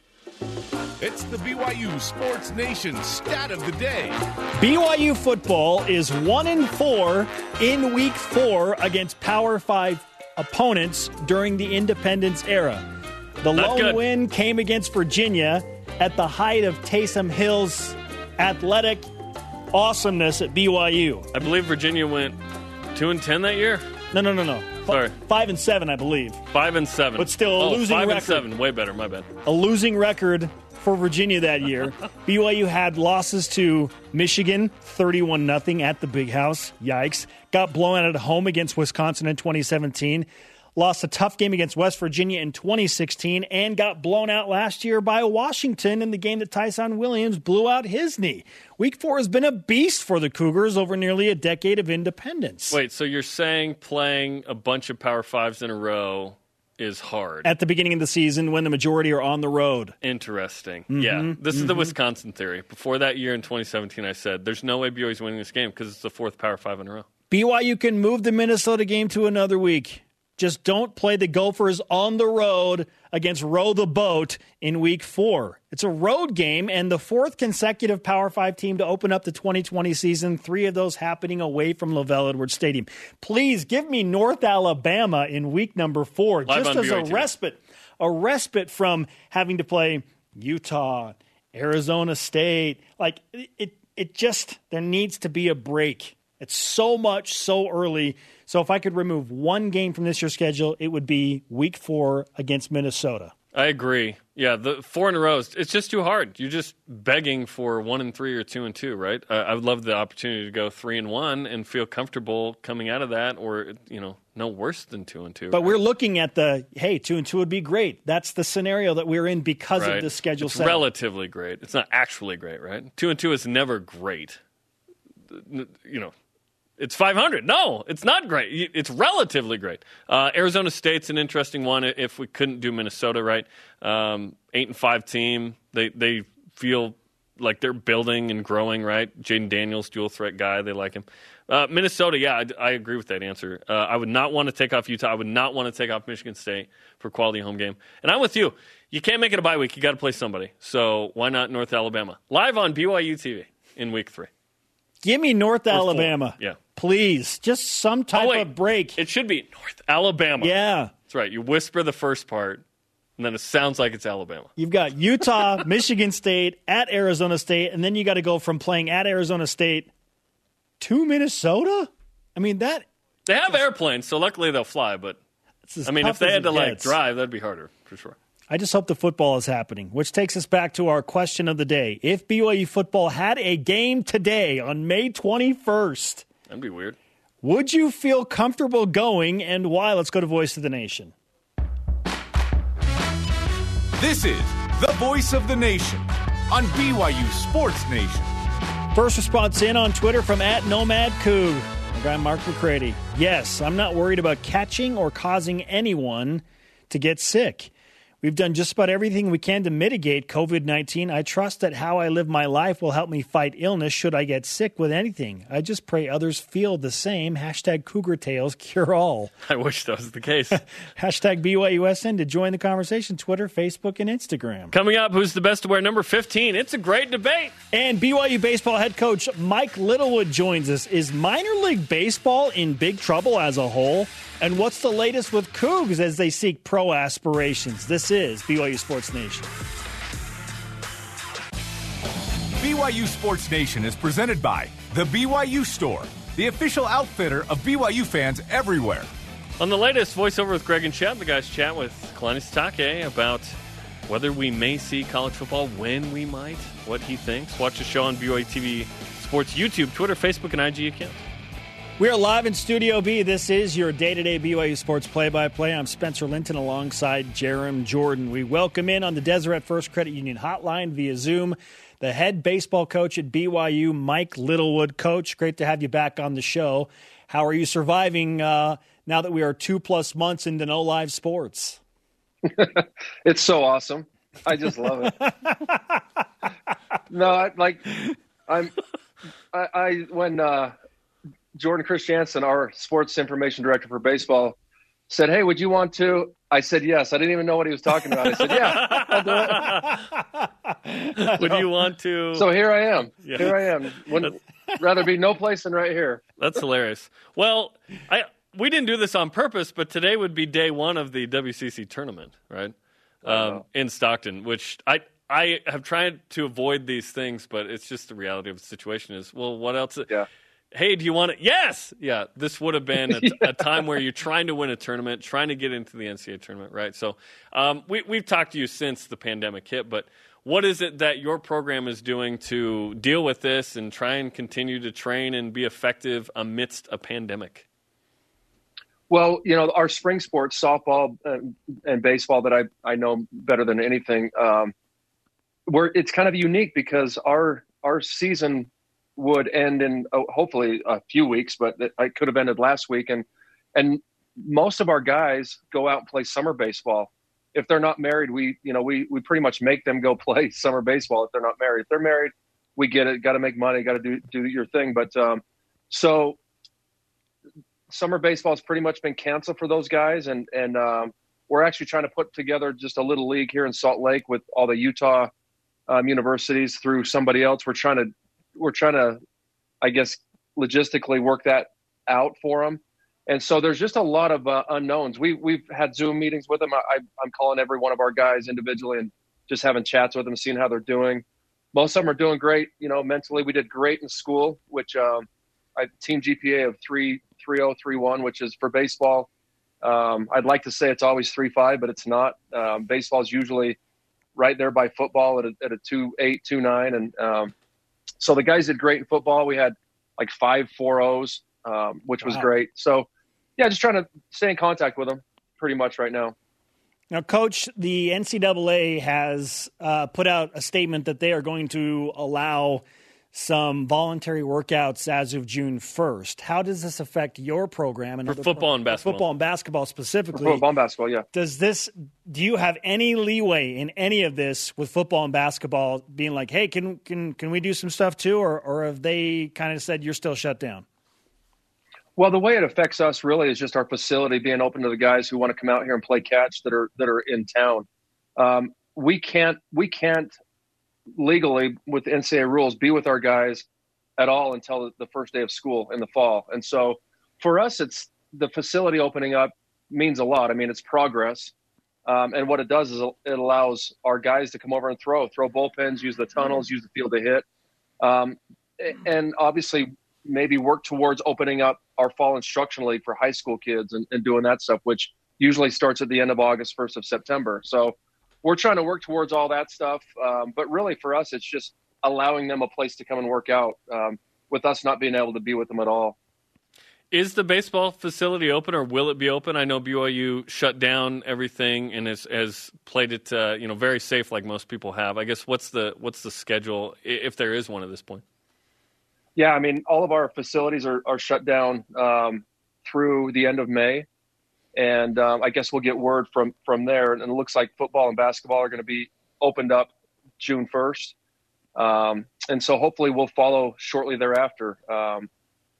[1.01, 4.09] It's the BYU Sports Nation stat of the day.
[4.59, 7.27] BYU football is one in four
[7.61, 10.03] in week four against Power Five
[10.37, 12.83] opponents during the independence era.
[13.43, 13.95] The Not lone good.
[13.95, 15.63] win came against Virginia
[15.99, 17.95] at the height of Taysom Hill's
[18.39, 18.99] athletic
[19.73, 21.25] awesomeness at BYU.
[21.35, 22.33] I believe Virginia went
[22.95, 23.79] 2 and 10 that year.
[24.13, 24.61] No, no, no, no.
[24.85, 25.09] Sorry.
[25.27, 26.33] Five and seven, I believe.
[26.53, 27.17] 5 and 7.
[27.17, 28.17] But still a oh, losing 5 record.
[28.17, 28.57] and 7.
[28.57, 28.93] Way better.
[28.93, 29.23] My bad.
[29.45, 31.91] a losing record for Virginia that year.
[32.27, 36.71] BYU had losses to Michigan, 31 0 at the Big House.
[36.83, 37.25] Yikes.
[37.51, 40.25] Got blown out at home against Wisconsin in 2017.
[40.77, 44.99] Lost a tough game against West Virginia in 2016 and got blown out last year
[44.99, 48.43] by Washington in the game that Ty'Son Williams blew out his knee.
[48.77, 52.73] Week four has been a beast for the Cougars over nearly a decade of independence.
[52.73, 56.35] Wait, so you're saying playing a bunch of Power Fives in a row
[56.77, 57.47] is hard?
[57.47, 59.93] At the beginning of the season, when the majority are on the road.
[60.01, 60.83] Interesting.
[60.83, 60.99] Mm-hmm.
[60.99, 62.63] Yeah, this is the Wisconsin theory.
[62.67, 65.87] Before that year in 2017, I said there's no way BYU's winning this game because
[65.87, 67.05] it's the fourth Power Five in a row.
[67.31, 70.01] BYU can move the Minnesota game to another week.
[70.37, 75.61] Just don't play the Gophers on the road against Row the Boat in week four.
[75.71, 79.31] It's a road game and the fourth consecutive Power Five team to open up the
[79.31, 82.85] 2020 season, three of those happening away from LaVell Edwards Stadium.
[83.21, 87.63] Please give me North Alabama in week number four, Live just as a respite,
[88.01, 91.13] a respite from having to play Utah,
[91.55, 92.81] Arizona State.
[92.99, 96.17] Like it, it just there needs to be a break.
[96.39, 98.17] It's so much so early.
[98.45, 101.77] So if I could remove one game from this year's schedule, it would be Week
[101.77, 103.33] Four against Minnesota.
[103.55, 104.17] I agree.
[104.35, 106.37] Yeah, the four in a row, it's just too hard.
[106.41, 109.23] You're just begging for one and three or two and two, right?
[109.29, 112.89] Uh, I would love the opportunity to go three and one and feel comfortable coming
[112.89, 115.51] out of that, or you know, no worse than two and two.
[115.51, 115.67] But right?
[115.67, 118.05] we're looking at the hey, two and two would be great.
[118.05, 119.97] That's the scenario that we're in because right.
[119.97, 120.67] of the schedule It's setup.
[120.67, 121.59] relatively great.
[121.61, 122.95] It's not actually great, right?
[122.97, 124.39] Two and two is never great.
[125.49, 126.11] You know,
[126.77, 127.45] it's 500.
[127.45, 128.71] No, it's not great.
[128.73, 129.83] It's relatively great.
[130.09, 131.83] Uh, Arizona State's an interesting one.
[131.83, 133.45] If we couldn't do Minnesota, right?
[133.81, 135.55] Um, eight and five team.
[135.73, 136.23] They they
[136.55, 136.95] feel
[137.39, 139.21] like they're building and growing, right?
[139.21, 140.61] Jayden Daniels, dual threat guy.
[140.61, 141.03] They like him.
[141.47, 143.61] Uh, Minnesota, yeah, I, I agree with that answer.
[143.69, 145.11] Uh, I would not want to take off Utah.
[145.11, 147.75] I would not want to take off Michigan State for quality home game.
[148.01, 148.53] And I'm with you.
[148.89, 149.75] You can't make it a bye week.
[149.75, 150.51] You got to play somebody.
[150.59, 154.27] So why not North Alabama live on BYU TV in week three?
[155.01, 155.79] Give me North Or four.
[155.79, 156.35] Alabama.
[156.39, 156.53] Yeah.
[156.75, 158.97] Please, just some oh, type Oh, of break.
[158.97, 160.45] It should be North Alabama.
[160.45, 160.89] yeah.
[161.03, 161.31] That's right.
[161.31, 162.65] You whisper the first part,
[163.17, 164.47] and then it sounds like it's Alabama.
[164.55, 168.59] You've got Utah, Michigan State, at Arizona State, and then you got to go from
[168.59, 169.91] playing at Arizona State
[170.81, 171.89] to Minnesota.
[172.35, 172.85] I mean that.
[173.25, 174.97] They have airplanes, so luckily they'll fly.
[174.97, 175.19] But
[175.87, 176.83] I mean, if they had to like gets.
[176.83, 178.17] drive, that'd be harder for sure.
[178.49, 181.57] I just hope the football is happening, which takes us back to our question of
[181.57, 181.99] the day.
[182.03, 186.95] If BYU football had a game today on May 21st, That'd be weird.
[187.41, 189.93] would you feel comfortable going and why?
[189.93, 191.13] Let's go to Voice of the Nation.
[194.01, 194.41] This is
[194.81, 195.99] the voice of the nation
[196.51, 198.21] on BYU Sports Nation.
[198.93, 201.53] First response in on Twitter from at Nomad Coog.
[201.93, 202.93] My guy Mark McCready.
[203.17, 206.43] Yes, I'm not worried about catching or causing anyone
[206.89, 207.71] to get sick.
[208.25, 211.11] We've done just about everything we can to mitigate COVID 19.
[211.11, 214.23] I trust that how I live my life will help me fight illness should I
[214.23, 215.45] get sick with anything.
[215.47, 217.35] I just pray others feel the same.
[217.35, 219.29] Hashtag Cougar Tails cure all.
[219.49, 220.49] I wish that was the case.
[220.97, 224.71] Hashtag BYUSN to join the conversation Twitter, Facebook, and Instagram.
[224.71, 226.55] Coming up, who's the best to wear number 15?
[226.55, 227.51] It's a great debate.
[227.71, 230.87] And BYU baseball head coach Mike Littlewood joins us.
[230.87, 234.07] Is minor league baseball in big trouble as a whole?
[234.41, 237.87] And what's the latest with Cougs as they seek pro aspirations?
[237.87, 239.45] This is BYU Sports Nation.
[242.61, 246.03] BYU Sports Nation is presented by The BYU Store,
[246.35, 249.05] the official outfitter of BYU fans everywhere.
[249.61, 253.39] On the latest voiceover with Greg and Chad, the guys chat with Kalani Sitake about
[254.09, 257.57] whether we may see college football, when we might, what he thinks.
[257.57, 258.85] Watch the show on BYU TV
[259.23, 261.15] Sports YouTube, Twitter, Facebook, and IG accounts.
[261.97, 263.23] We are live in Studio B.
[263.23, 265.73] This is your day to day BYU Sports play by play.
[265.73, 268.31] I'm Spencer Linton alongside Jarom Jordan.
[268.31, 271.55] We welcome in on the Deseret First Credit Union hotline via Zoom
[271.99, 274.97] the head baseball coach at BYU, Mike Littlewood.
[274.97, 276.89] Coach, great to have you back on the show.
[277.27, 278.75] How are you surviving uh,
[279.07, 281.79] now that we are two plus months into no live sports?
[283.23, 284.05] It's so awesome.
[284.45, 285.13] I just love it.
[287.09, 287.79] no, I, like
[288.49, 288.69] I'm.
[289.53, 290.73] I, I when uh,
[291.55, 294.57] Jordan Christiansen, our sports information director for baseball,
[295.07, 297.13] said, "Hey, would you want to?" I said yes.
[297.13, 298.27] I didn't even know what he was talking about.
[298.27, 299.31] I said, "Yeah, I'll do
[300.85, 302.35] it." Would you want to?
[302.35, 303.11] So here I am.
[303.23, 303.37] Yeah.
[303.37, 303.91] Here I am.
[304.09, 304.41] Wouldn't
[304.79, 306.21] rather be no place than right here.
[306.37, 307.09] That's hilarious.
[307.35, 307.73] Well,
[308.09, 308.25] I
[308.57, 311.89] we didn't do this on purpose, but today would be day one of the WCC
[311.89, 312.73] tournament, right?
[313.23, 318.09] Um, in Stockton, which I I have tried to avoid these things, but it's just
[318.09, 319.15] the reality of the situation.
[319.15, 319.97] Is well, what else?
[320.09, 320.25] Yeah.
[320.75, 321.37] Hey, do you want it?
[321.39, 321.93] Yes.
[321.99, 322.25] Yeah.
[322.35, 325.47] This would have been a, a time where you're trying to win a tournament, trying
[325.47, 326.93] to get into the NCAA tournament, right?
[326.93, 327.15] So,
[327.53, 330.05] um, we we've talked to you since the pandemic hit, but
[330.43, 334.33] what is it that your program is doing to deal with this and try and
[334.33, 337.67] continue to train and be effective amidst a pandemic?
[339.09, 343.63] Well, you know, our spring sports, softball and, and baseball, that I I know better
[343.63, 344.31] than anything.
[344.37, 344.73] Um,
[345.65, 348.69] where it's kind of unique because our our season
[349.17, 353.09] would end in oh, hopefully a few weeks, but it, could have ended last week,
[353.09, 353.23] and
[353.75, 353.99] and
[354.37, 357.11] most of our guys go out and play summer baseball.
[357.53, 360.49] If they're not married, we you know we we pretty much make them go play
[360.49, 361.23] summer baseball.
[361.23, 362.31] If they're not married, if they're married,
[362.75, 363.19] we get it.
[363.19, 363.83] Got to make money.
[363.83, 364.93] Got to do do your thing.
[364.93, 365.41] But um,
[365.89, 366.37] so
[367.91, 371.11] summer baseball has pretty much been canceled for those guys, and and um,
[371.49, 374.41] we're actually trying to put together just a little league here in Salt Lake with
[374.53, 375.29] all the Utah
[375.87, 377.65] um, universities through somebody else.
[377.65, 378.05] We're trying to
[378.55, 379.19] we're trying to,
[379.81, 380.17] I guess,
[380.57, 381.67] logistically work that
[382.07, 382.79] out for them.
[383.27, 385.17] And so there's just a lot of uh, unknowns.
[385.17, 386.73] We we've had Zoom meetings with them.
[386.73, 389.11] I, I'm calling every one of our guys individually and
[389.49, 391.23] just having chats with them, seeing how they're doing.
[391.73, 392.69] Most of them are doing great.
[392.79, 395.27] You know, mentally, we did great in school, which um,
[395.77, 399.29] I team GPA of three three oh three one, which is for baseball.
[399.81, 402.33] Um, I'd like to say it's always three five, but it's not.
[402.53, 403.77] Um, baseball is usually
[404.35, 407.53] right there by football at a, at a two eight two nine, and um,
[408.17, 409.45] so the guys did great in football.
[409.45, 409.73] We had
[410.19, 412.41] like five four O's, um, which was Wow.
[412.41, 412.69] great.
[412.75, 413.07] So
[413.57, 415.21] yeah, just trying to stay in contact with them
[415.57, 416.35] pretty much right now.
[417.11, 422.11] Now, Coach, the NCAA has uh, put out a statement that they are going to
[422.15, 422.83] allow
[423.37, 426.39] some voluntary workouts as of June 1st.
[426.39, 428.21] How does this affect your program?
[428.21, 429.13] And For other football and basketball.
[429.13, 430.45] Football and basketball specifically.
[430.45, 431.23] Football and basketball, yeah.
[431.33, 431.89] Does this,
[432.31, 436.49] do you have any leeway in any of this with football and basketball being like,
[436.49, 438.37] hey, can, can, can we do some stuff too?
[438.39, 440.85] Or, or have they kind of said you're still shut down?
[442.15, 444.95] Well, the way it affects us really is just our facility being open to the
[444.95, 447.45] guys who want to come out here and play catch that are that are in
[447.45, 447.85] town.
[448.37, 450.33] Um, we can't we can't
[451.17, 453.63] legally with the NCAA rules be with our guys
[454.19, 456.45] at all until the first day of school in the fall.
[456.51, 456.95] And so
[457.41, 459.51] for us, it's the facility opening up
[459.91, 460.51] means a lot.
[460.51, 461.51] I mean, it's progress.
[462.07, 465.27] Um, and what it does is it allows our guys to come over and throw,
[465.29, 467.43] throw bullpens, use the tunnels, use the field to hit.
[468.01, 468.37] Um,
[469.05, 469.91] and obviously,
[470.25, 474.23] maybe work towards opening up our fall instruction league for high school kids and, and
[474.23, 477.61] doing that stuff, which usually starts at the end of August, 1st of September.
[477.63, 477.93] So
[478.45, 480.03] we're trying to work towards all that stuff.
[480.23, 483.49] Um, but really, for us, it's just allowing them a place to come and work
[483.49, 484.19] out um,
[484.51, 486.15] with us not being able to be with them at all.
[487.09, 489.55] Is the baseball facility open, or will it be open?
[489.55, 493.99] I know BYU shut down everything and has, has played it, uh, you know, very
[493.99, 495.17] safe, like most people have.
[495.17, 498.23] I guess what's the what's the schedule, if there is one at this point?
[499.33, 502.45] Yeah, I mean, all of our facilities are, are shut down um,
[502.85, 504.05] through the end of May,
[504.77, 507.13] and um, I guess we'll get word from from there.
[507.13, 509.09] And it looks like football and basketball are going to be
[509.41, 509.89] opened up
[510.39, 511.15] June first,
[511.75, 514.77] um, and so hopefully we'll follow shortly thereafter.
[514.91, 515.29] Um,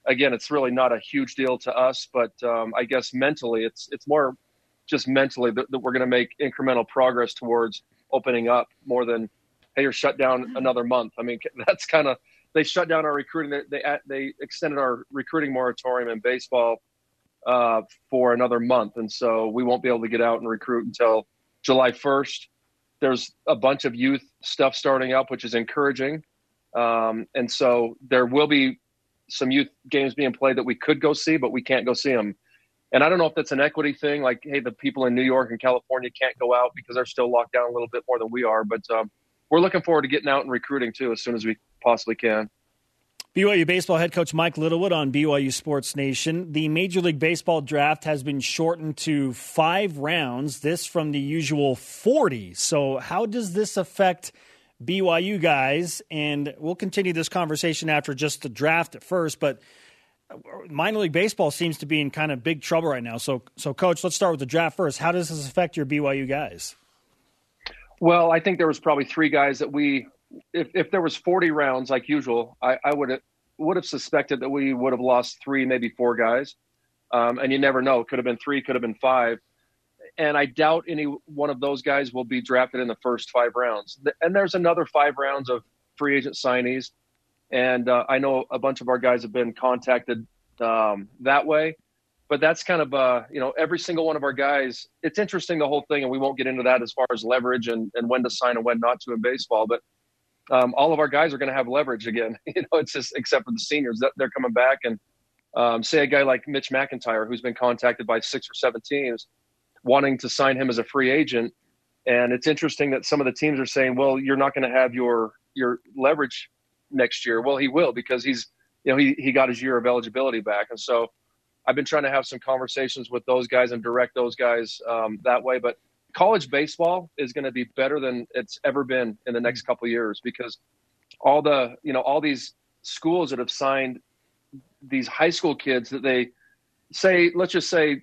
[0.05, 3.89] again, it's really not a huge deal to us, but um, I guess mentally, it's
[3.91, 4.35] it's more
[4.87, 9.29] just mentally that, that we're going to make incremental progress towards opening up more than
[9.75, 11.13] hey, you're shut down another month.
[11.19, 12.17] I mean, that's kind of
[12.53, 13.61] they shut down our recruiting.
[13.69, 16.77] They they, they extended our recruiting moratorium in baseball
[17.45, 20.85] uh, for another month, and so we won't be able to get out and recruit
[20.85, 21.27] until
[21.63, 22.47] July 1st.
[23.01, 26.23] There's a bunch of youth stuff starting up, which is encouraging.
[26.75, 28.79] Um, and so there will be
[29.29, 32.13] some youth games being played that we could go see, but we can't go see
[32.13, 32.35] them.
[32.91, 35.23] And I don't know if that's an equity thing, like hey, the people in New
[35.23, 38.19] York and California can't go out because they're still locked down a little bit more
[38.19, 38.63] than we are.
[38.63, 39.09] But um,
[39.49, 42.49] we're looking forward to getting out and recruiting too as soon as we possibly can.
[43.35, 46.53] BYU baseball head coach Mike Littlewood on BYU Sports Nation.
[46.53, 51.75] The Major League Baseball draft has been shortened to five rounds, this from the usual
[51.75, 52.53] 40.
[52.53, 54.31] So, how does this affect
[54.83, 59.39] BYU guys, and we'll continue this conversation after just the draft at first.
[59.39, 59.59] But
[60.69, 63.17] minor league baseball seems to be in kind of big trouble right now.
[63.17, 64.97] So, so coach, let's start with the draft first.
[64.97, 66.75] How does this affect your BYU guys?
[68.01, 70.07] Well, I think there was probably three guys that we,
[70.53, 73.21] if, if there was 40 rounds like usual, I, I would have
[73.57, 76.55] would have suspected that we would have lost three, maybe four guys.
[77.11, 78.03] Um, and you never know.
[78.03, 79.39] Could have been three, could have been five
[80.17, 83.51] and I doubt any one of those guys will be drafted in the first five
[83.55, 83.99] rounds.
[84.21, 85.63] And there's another five rounds of
[85.97, 86.91] free agent signees,
[87.51, 90.25] and uh, I know a bunch of our guys have been contacted
[90.59, 91.75] um, that way.
[92.27, 94.87] But that's kind of uh, you know every single one of our guys.
[95.03, 97.67] It's interesting the whole thing, and we won't get into that as far as leverage
[97.67, 99.67] and, and when to sign and when not to in baseball.
[99.67, 99.81] But
[100.51, 102.37] um, all of our guys are going to have leverage again.
[102.55, 104.99] You know, it's just except for the seniors that they're coming back and
[105.55, 109.27] um, say a guy like Mitch McIntyre, who's been contacted by six or seven teams
[109.83, 111.53] wanting to sign him as a free agent.
[112.07, 114.75] And it's interesting that some of the teams are saying, well, you're not going to
[114.75, 116.49] have your your leverage
[116.91, 117.41] next year.
[117.41, 118.47] Well, he will because he's
[118.83, 121.07] you know he he got his year of eligibility back, and so
[121.67, 125.19] I've been trying to have some conversations with those guys and direct those guys um,
[125.23, 125.57] that way.
[125.57, 125.77] But
[126.15, 129.87] college baseball is going to be better than it's ever been in the next couple
[129.87, 130.57] years because
[131.21, 133.99] all the you know all these schools that have signed
[134.87, 136.29] these high school kids that they
[136.91, 138.01] say let's just say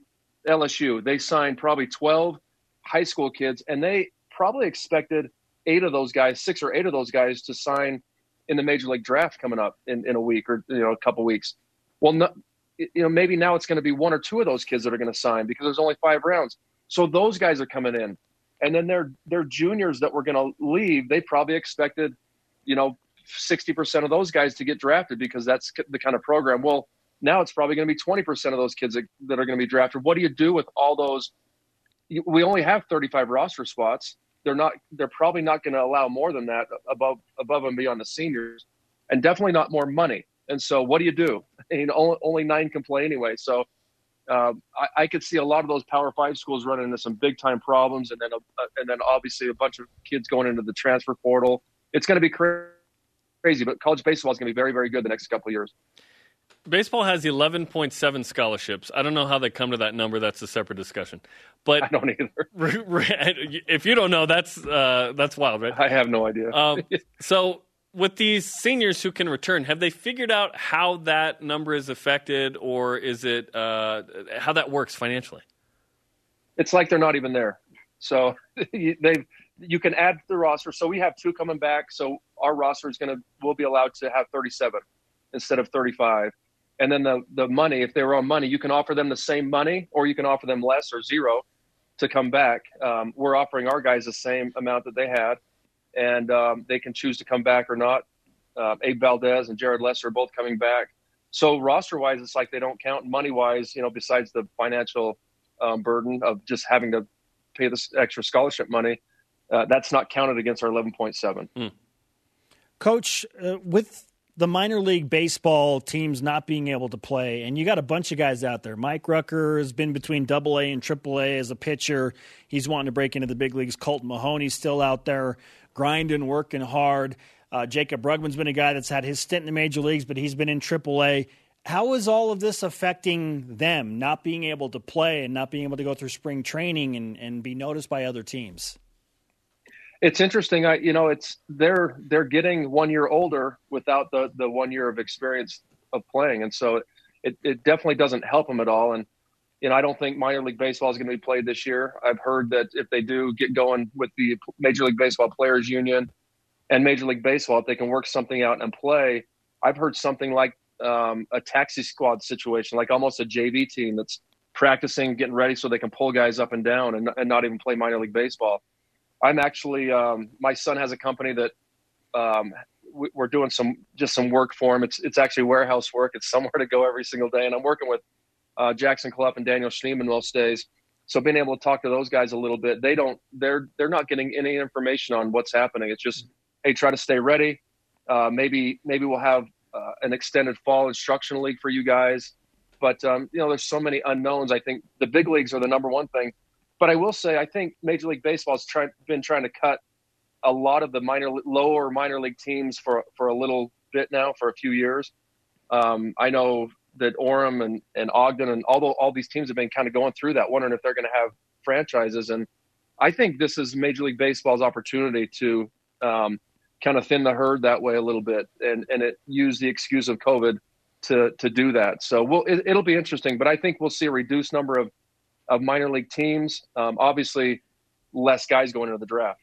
[0.49, 1.03] LSU.
[1.03, 2.37] They signed probably 12
[2.85, 5.31] high school kids, and they probably expected
[5.67, 8.03] eight of those guys, six or eight of those guys, to sign
[8.49, 10.97] in the major league draft coming up in, in a week or you know a
[10.99, 11.55] couple weeks.
[12.01, 12.29] Well, no,
[12.79, 14.93] you know maybe now it's going to be one or two of those kids that
[14.93, 16.59] are going to sign because there's only five rounds.
[16.93, 18.19] So those guys are coming in,
[18.61, 21.09] and then they're they're juniors that were going to leave.
[21.09, 22.15] They probably expected,
[22.67, 26.61] you know, 60% of those guys to get drafted because that's the kind of program.
[26.61, 26.89] Well,
[27.23, 29.63] now it's probably going to be 20% of those kids that, that are going to
[29.63, 30.05] be drafted.
[30.05, 31.33] What do you do with all those?
[32.27, 34.17] We only have 35 roster spots.
[34.45, 34.73] They're not.
[34.91, 38.67] They're probably not going to allow more than that above above and beyond the seniors,
[39.11, 40.27] and definitely not more money.
[40.51, 41.43] And so, what do you do?
[41.71, 43.35] You know, only, only nine can play anyway.
[43.39, 43.65] So,
[44.31, 47.15] uh, I, I, could see a lot of those Power Five schools running into some
[47.15, 50.63] big time problems, and then a, and then obviously a bunch of kids going into
[50.63, 51.63] the transfer portal.
[51.93, 55.05] It's going to be crazy, but college baseball is going to be very very good
[55.05, 55.73] the next couple of years.
[56.69, 58.91] Baseball has 11.7 scholarships.
[58.95, 60.21] I don't know how they come to that number.
[60.21, 61.21] That's a separate discussion.
[61.65, 62.31] But I don't either.
[63.67, 65.73] if you don't know, that's uh, that's wild, right?
[65.77, 66.53] I have no idea.
[66.53, 66.83] um,
[67.21, 67.63] so,
[67.95, 72.57] with these seniors who can return, have they figured out how that number is affected,
[72.57, 74.03] or is it uh,
[74.39, 75.43] how that works financially?
[76.57, 77.61] It's like they're not even there.
[77.99, 78.35] So
[78.73, 79.27] they
[79.59, 80.73] you can add the roster.
[80.73, 81.93] So we have two coming back.
[81.93, 84.81] So our roster is going to we'll be allowed to have 37
[85.35, 86.31] instead of 35
[86.79, 89.17] and then the the money if they were on money you can offer them the
[89.17, 91.43] same money or you can offer them less or zero
[91.99, 95.35] to come back um, we're offering our guys the same amount that they had
[95.97, 98.05] and um, they can choose to come back or not
[98.57, 100.89] uh, Abe Valdez and Jared Lesser are both coming back.
[101.31, 103.07] So roster wise, it's like they don't count.
[103.07, 105.19] Money wise, you know, besides the financial
[105.61, 107.07] um, burden of just having to
[107.57, 109.01] pay this extra scholarship money,
[109.51, 111.49] uh, that's not counted against our 11.7.
[111.57, 111.73] Mm.
[112.79, 117.65] Coach, uh, with the minor league baseball teams not being able to play, and you
[117.65, 118.77] got a bunch of guys out there.
[118.77, 122.13] Mike Rucker has been between Double A and Triple A as a pitcher.
[122.49, 123.77] He's wanting to break into the big leagues.
[123.77, 125.37] Colton Mahoney's still out there
[125.75, 127.17] grinding, working hard.
[127.51, 130.17] Uh, Jaycob Brugman's been a guy that's had his stint in the major leagues, but
[130.17, 131.27] he's been in Triple A.
[131.65, 135.65] How is all of this affecting them, not being able to play and not being
[135.65, 138.79] able to go through spring training and, and be noticed by other teams?
[140.01, 140.67] It's interesting.
[140.67, 144.89] I, you know, it's they're they're getting one year older without the the one year
[144.89, 145.61] of experience
[145.93, 146.81] of playing, and so
[147.23, 148.95] it, it definitely doesn't help them at all.
[148.95, 149.07] And
[149.63, 151.95] you know, I don't think minor league baseball is going to be played this year.
[152.05, 156.11] I've heard that if they do get going with the Major League Baseball Players Union
[156.69, 159.25] and Major League Baseball, if they can work something out and play,
[159.63, 164.21] I've heard something like um, a taxi squad situation, like almost a JV team that's
[164.53, 167.57] practicing, getting ready so they can pull guys up and down and, and not even
[167.61, 168.63] play minor league baseball.
[169.23, 171.53] I'm actually, um, my son has a company that
[172.19, 172.53] um,
[172.93, 174.83] we're doing some just some work for him.
[174.83, 176.11] It's it's actually warehouse work.
[176.15, 178.01] It's somewhere to go every single day, and I'm working with
[178.57, 180.67] uh, Jackson Cluff and Daniel Schneemann most days.
[181.07, 183.89] So being able to talk to those guys a little bit, they don't they're they're
[183.89, 185.91] not getting any information on what's happening.
[185.91, 186.29] It's just
[186.65, 187.61] hey, try to stay ready.
[188.09, 192.33] Uh, maybe maybe we'll have uh, an extended fall instructional league for you guys.
[192.81, 194.53] But um, you know, there's so many unknowns.
[194.53, 196.33] I think the big leagues are the number one thing.
[196.81, 199.79] But I will say, I think Major League Baseball has try, been trying to cut
[200.43, 204.33] a lot of the minor, lower minor league teams for for a little bit now,
[204.39, 205.13] for a few years.
[205.71, 209.57] Um, I know that Orem and, and Ogden and all the, all these teams have
[209.57, 211.31] been kind of going through that, wondering if they're going to have
[211.65, 212.31] franchises.
[212.31, 212.47] And
[213.01, 215.71] I think this is Major League Baseball's opportunity to
[216.03, 216.39] um,
[216.83, 219.69] kind of thin the herd that way a little bit, and and it use the
[219.69, 220.59] excuse of COVID
[221.03, 222.03] to to do that.
[222.03, 224.91] So we'll it, will be interesting, but I think we'll see a reduced number of
[225.49, 226.63] of minor league teams.
[226.77, 227.63] Um, obviously,
[228.13, 229.41] less guys going into the draft.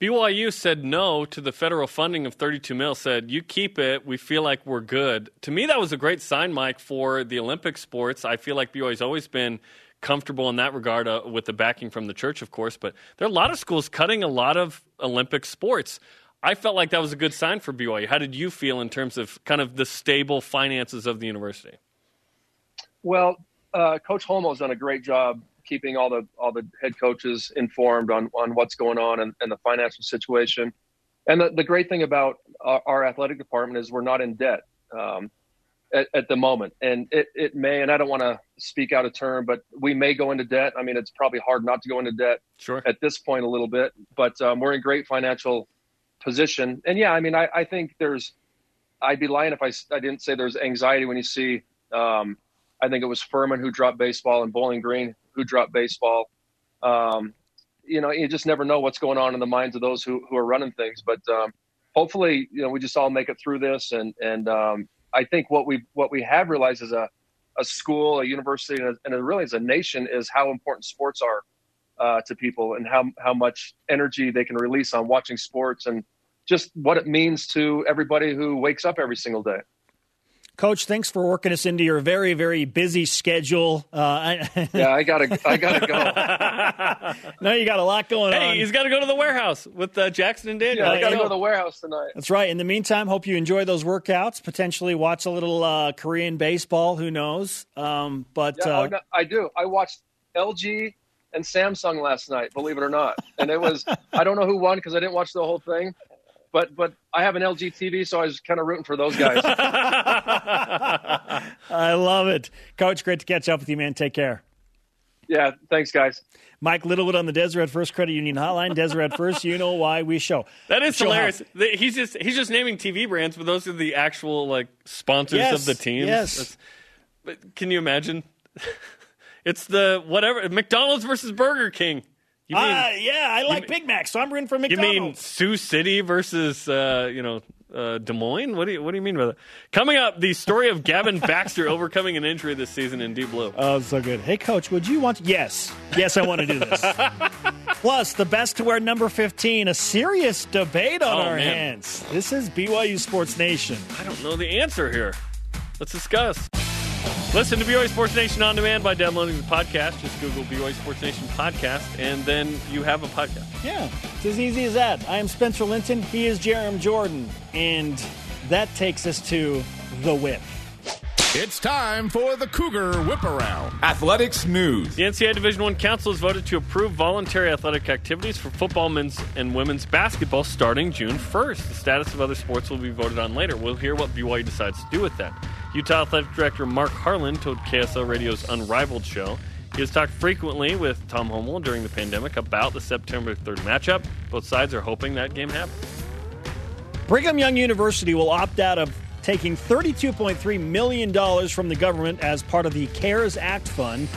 [0.00, 2.94] BYU said no to the federal funding of 32 mil.
[2.94, 4.06] Said you keep it.
[4.06, 5.28] We feel like we're good.
[5.42, 8.24] To me, that was a great sign, Mike, for the Olympic sports.
[8.24, 9.60] I feel like BYU's always been
[10.00, 12.78] comfortable in that regard uh, with the backing from the church, of course.
[12.78, 16.00] But there are a lot of schools cutting a lot of Olympic sports.
[16.42, 18.06] I felt like that was a good sign for BYU.
[18.06, 21.76] How did you feel in terms of kind of the stable finances of the university?
[23.02, 23.36] Well,
[23.74, 27.52] uh, Coach Holmoe has done a great job keeping all the all the head coaches
[27.56, 30.72] informed on on what's going on and, and the financial situation.
[31.26, 34.62] And the, the great thing about our, our, athletic department is we're not in debt
[34.98, 35.30] um,
[35.94, 36.72] at, at, the moment.
[36.80, 39.92] And it, it may, and I don't want to speak out of turn, but we
[39.92, 40.72] may go into debt.
[40.78, 42.82] I mean, it's probably hard not to go into debt sure.
[42.86, 45.68] at this point a little bit, but um, we're in great financial
[46.24, 46.82] position.
[46.86, 48.32] And yeah, I mean, I, I think there's,
[49.02, 52.38] I'd be lying if I, I didn't say there's anxiety when you see, um,
[52.82, 56.30] I think it was Furman who dropped baseball and Bowling Green who dropped baseball.
[56.82, 57.34] Um,
[57.84, 60.22] you know, you just never know what's going on in the minds of those who,
[60.28, 61.02] who are running things.
[61.04, 61.52] But um,
[61.94, 63.92] hopefully, you know, we just all make it through this.
[63.92, 67.08] And and um, I think what we what we have realized as a
[67.58, 71.20] a school, a university, and, a, and really as a nation is how important sports
[71.20, 71.42] are
[71.98, 76.04] uh, to people and how how much energy they can release on watching sports and
[76.46, 79.58] just what it means to everybody who wakes up every single day.
[80.60, 83.86] Coach, thanks for working us into your very, very busy schedule.
[83.90, 84.44] Uh,
[84.74, 87.32] yeah, I gotta, I gotta go.
[87.40, 88.56] no, you got a lot going hey, on.
[88.56, 90.84] he's got to go to the warehouse with uh, Jackson and Daniel.
[90.84, 92.10] Yeah, I got to go to the warehouse tonight.
[92.14, 92.50] That's right.
[92.50, 94.44] In the meantime, hope you enjoy those workouts.
[94.44, 96.94] Potentially watch a little uh, Korean baseball.
[96.94, 97.64] Who knows?
[97.74, 99.48] Um, but yeah, oh, uh, no, I do.
[99.56, 100.02] I watched
[100.36, 100.92] LG
[101.32, 102.52] and Samsung last night.
[102.52, 105.14] Believe it or not, and it was I don't know who won because I didn't
[105.14, 105.94] watch the whole thing
[106.52, 109.16] but but I have an LG TV, so I was kind of rooting for those
[109.16, 109.40] guys.
[111.70, 113.04] I love it, Coach.
[113.04, 113.94] Great to catch up with you, man.
[113.94, 114.42] Take care.
[115.28, 116.22] Yeah, thanks, guys.
[116.60, 118.74] Mike Littlewood on the Deseret First Credit Union Hotline.
[118.74, 120.44] Deseret First, you know why we show.
[120.68, 121.40] That is show hilarious.
[121.54, 125.54] He's just he's just naming TV brands, but those are the actual like sponsors yes,
[125.54, 126.06] of the teams.
[126.06, 126.36] Yes.
[126.36, 126.58] That's,
[127.24, 128.24] but can you imagine?
[129.44, 132.02] it's the whatever McDonald's versus Burger King.
[132.50, 134.92] You mean, uh, yeah, I like Big Mac, so I'm rooting for McDonald's.
[134.92, 138.56] You mean Sioux City versus uh, you know uh, Des Moines?
[138.56, 139.36] What do you what do you mean by that?
[139.70, 143.54] Coming up, the story of Gavin Baxter overcoming an injury this season in Deep Blue.
[143.56, 144.18] Oh, so good.
[144.18, 145.18] Hey, Coach, would you want?
[145.18, 146.84] To- yes, yes, I want to do this.
[147.82, 151.54] Plus, the best to wear number 15, a serious debate on oh, our man.
[151.54, 152.04] hands.
[152.10, 153.76] This is BYU Sports Nation.
[153.96, 155.14] I don't know the answer here.
[155.78, 156.50] Let's discuss.
[157.32, 160.00] Listen to BYU Sports Nation on demand by downloading the podcast.
[160.00, 163.46] Just Google BYU Sports Nation podcast, and then you have a podcast.
[163.62, 165.08] Yeah, it's as easy as that.
[165.08, 166.02] I am Spencer Linton.
[166.02, 167.28] He is Jarom Jordan.
[167.54, 168.02] And
[168.48, 169.62] that takes us to
[170.02, 170.40] the whip.
[171.32, 173.84] It's time for the Cougar Whip Around.
[173.84, 174.96] Athletics news.
[174.96, 179.22] The NCAA Division One Council has voted to approve voluntary athletic activities for football, men's,
[179.36, 181.68] and women's basketball starting June 1st.
[181.68, 183.56] The status of other sports will be voted on later.
[183.56, 185.32] We'll hear what BYU decides to do with that.
[185.74, 189.38] Utah Athletic Director Mark Harlan told KSL Radio's Unrivaled show
[189.74, 194.04] he has talked frequently with Tom Holmoe during the pandemic about the September 3rd matchup.
[194.30, 196.04] Both sides are hoping that game happens.
[197.06, 202.66] Brigham Young University will opt out of taking $32.3 million from the government as part
[202.66, 204.08] of the CARES Act fund.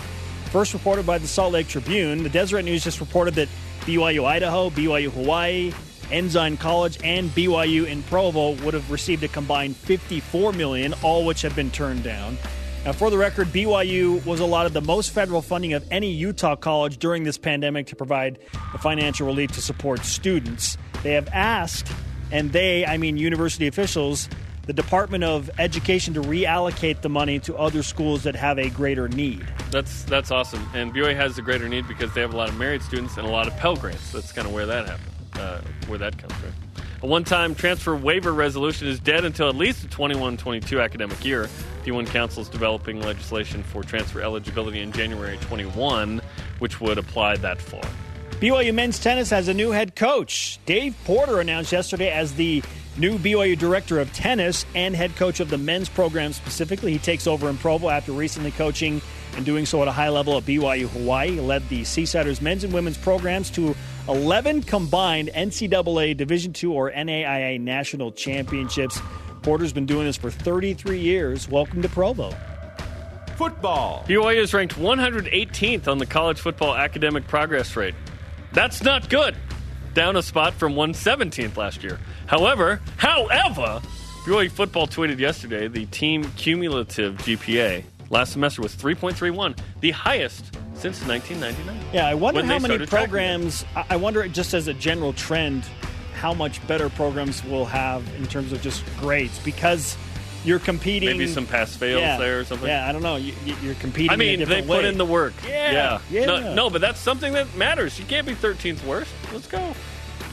[0.51, 3.47] First reported by the Salt Lake Tribune, the Deseret News just reported that
[3.81, 5.71] BYU Idaho, BYU Hawaii,
[6.11, 11.41] Ensign College, and BYU in Provo would have received a combined 54 million, all which
[11.41, 12.37] have been turned down.
[12.85, 16.97] Now, for the record, BYU was allotted the most federal funding of any Utah college
[16.97, 18.39] during this pandemic to provide
[18.73, 20.77] the financial relief to support students.
[21.01, 21.89] They have asked,
[22.31, 24.27] and they, I mean university officials,
[24.65, 29.07] the Department of Education to reallocate the money to other schools that have a greater
[29.07, 29.45] need.
[29.71, 30.67] That's that's awesome.
[30.73, 33.27] And BYU has a greater need because they have a lot of married students and
[33.27, 34.11] a lot of Pell Grants.
[34.11, 36.53] That's kind of where that happened, uh, where that comes from.
[37.01, 41.49] A one-time transfer waiver resolution is dead until at least the 21-22 academic year.
[41.83, 46.21] D1 Council is developing legislation for transfer eligibility in January 21,
[46.59, 47.83] which would apply that fall.
[48.39, 50.59] BYU men's tennis has a new head coach.
[50.65, 52.63] Dave Porter announced yesterday as the
[52.97, 56.91] new BYU director of tennis and head coach of the men's program specifically.
[56.93, 59.01] He takes over in Provo after recently coaching
[59.35, 61.31] and doing so at a high level at BYU Hawaii.
[61.31, 63.75] He led the Seasiders men's and women's programs to
[64.09, 68.99] 11 combined NCAA Division II or NAIA national championships.
[69.41, 71.47] Porter's been doing this for 33 years.
[71.47, 72.35] Welcome to Provo.
[73.37, 74.03] Football.
[74.07, 77.95] BYU is ranked 118th on the college football academic progress rate.
[78.51, 79.35] That's not good.
[79.93, 81.99] Down a spot from 117th last year.
[82.27, 83.81] However, however,
[84.25, 91.07] BYU football tweeted yesterday the team cumulative GPA last semester was 3.31, the highest since
[91.07, 91.93] 1999.
[91.93, 93.63] Yeah, I wonder how many programs.
[93.89, 95.63] I wonder, just as a general trend,
[96.15, 99.95] how much better programs will have in terms of just grades because
[100.43, 101.07] you're competing.
[101.07, 102.67] Maybe some pass fails yeah, there or something.
[102.67, 103.15] Yeah, I don't know.
[103.15, 104.11] You, you're competing.
[104.11, 105.33] I mean, they different put in the work.
[105.47, 106.25] Yeah, yeah.
[106.25, 107.97] No, no, but that's something that matters.
[107.97, 109.09] You can't be 13th worst.
[109.31, 109.73] Let's go.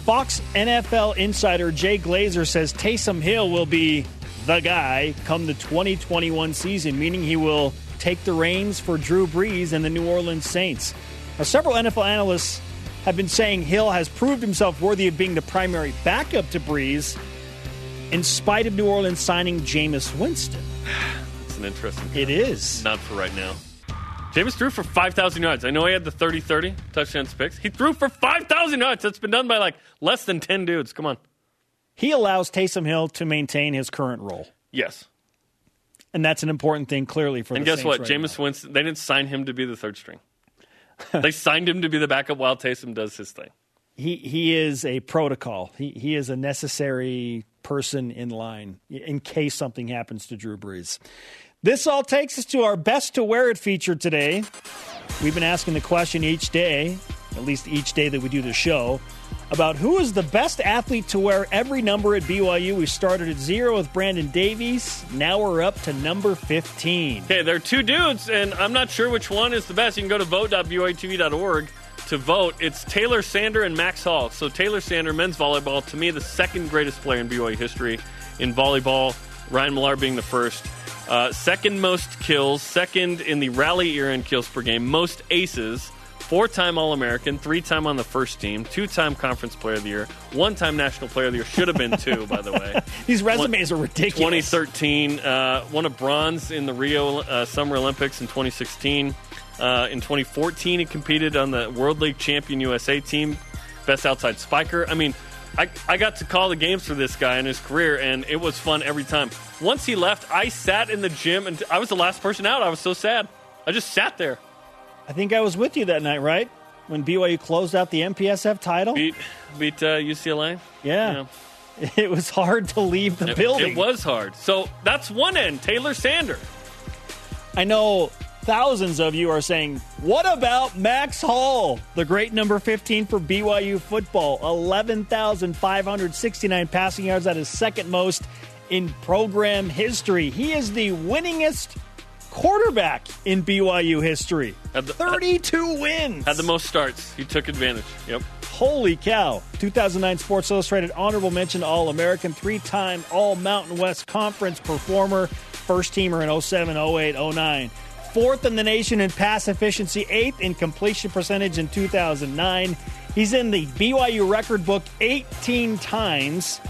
[0.04, 4.04] Fox NFL insider Jay Glazer says Taysom Hill will be
[4.46, 9.72] the guy come the 2021 season, meaning he will take the reins for Drew Brees
[9.72, 10.94] and the New Orleans Saints.
[11.38, 12.60] Now, several NFL analysts
[13.04, 17.18] have been saying Hill has proved himself worthy of being the primary backup to Brees
[18.10, 20.62] in spite of New Orleans signing Jameis Winston.
[21.44, 22.08] It's an interesting.
[22.14, 22.84] It is.
[22.84, 23.54] Not for right now.
[24.32, 25.64] Jameis threw for 5,000 yards.
[25.64, 27.58] I know he had the 30 30 touchdowns picks.
[27.58, 29.02] He threw for 5,000 yards.
[29.02, 30.92] That's been done by like less than 10 dudes.
[30.92, 31.16] Come on.
[31.94, 34.46] He allows Taysom Hill to maintain his current role.
[34.70, 35.06] Yes.
[36.12, 38.00] And that's an important thing, clearly, for And guess Saints what?
[38.00, 40.18] right Jameis Winston, they didn't sign him to be the third string.
[41.12, 43.48] they signed him to be the backup while Taysom does his thing.
[43.94, 45.72] he he is a protocol.
[45.78, 50.98] He he is a necessary person in line in case something happens to Drew Brees.
[51.62, 54.44] This all takes us to our best to wear it feature today.
[55.22, 56.96] We've been asking the question each day,
[57.36, 58.98] at least each day that we do the show,
[59.50, 62.76] about who is the best athlete to wear every number at BYU.
[62.76, 65.04] We started at zero with Brandon Davies.
[65.12, 67.24] Now we're up to number 15.
[67.24, 69.96] Okay, there are two dudes, and I'm not sure which one is the best.
[69.96, 71.68] You can go to vote.byutv.org
[72.08, 72.54] to vote.
[72.60, 74.30] It's Taylor Sander and Max Hall.
[74.30, 77.98] So Taylor Sander, men's volleyball, to me the second greatest player in BYU history
[78.38, 79.16] in volleyball.
[79.50, 80.66] Ryan Millar being the first.
[81.08, 85.90] Uh, second most kills, second in the rally era in kills per game, most aces,
[86.30, 89.82] four time All American, three time on the first team, two time Conference Player of
[89.82, 91.44] the Year, one time National Player of the Year.
[91.44, 92.80] Should have been two, by the way.
[93.08, 94.48] These resumes are ridiculous.
[94.48, 99.12] 2013, uh, won a bronze in the Rio uh, Summer Olympics in 2016.
[99.58, 103.36] Uh, in 2014, he competed on the World League Champion USA team,
[103.84, 104.88] best outside spiker.
[104.88, 105.14] I mean,
[105.58, 108.40] I, I got to call the games for this guy in his career, and it
[108.40, 109.30] was fun every time.
[109.60, 112.62] Once he left, I sat in the gym, and I was the last person out.
[112.62, 113.26] I was so sad.
[113.66, 114.38] I just sat there.
[115.10, 116.48] I think I was with you that night, right?
[116.86, 118.94] When BYU closed out the MPSF title?
[118.94, 119.16] Beat
[119.58, 120.60] beat uh, UCLA.
[120.84, 121.26] Yeah.
[121.96, 123.70] It was hard to leave the It, building.
[123.72, 124.36] it was hard.
[124.36, 125.62] So that's one end.
[125.62, 126.38] Taylor Sander.
[127.56, 128.08] I know
[128.42, 133.80] thousands of you are saying, what about Max Hall, the great number 15 for BYU
[133.80, 134.38] football?
[134.42, 137.24] 11,569 passing yards.
[137.24, 138.24] That is second most
[138.68, 140.28] in program history.
[140.28, 141.78] He is the winningest
[142.30, 144.54] quarterback in BYU history.
[144.72, 146.24] Had the- 32 wins.
[146.24, 147.12] Had the most starts.
[147.14, 147.84] He took advantage.
[148.08, 148.22] Yep.
[148.46, 149.42] Holy cow.
[149.58, 155.92] 2009 Sports Illustrated honorable mention All American, three time All Mountain West Conference performer, first
[155.94, 157.70] teamer in 07, 08, 09.
[158.12, 162.76] Fourth in the nation in pass efficiency, eighth in completion percentage in 2009.
[163.14, 166.60] He's in the BYU record book 18 times.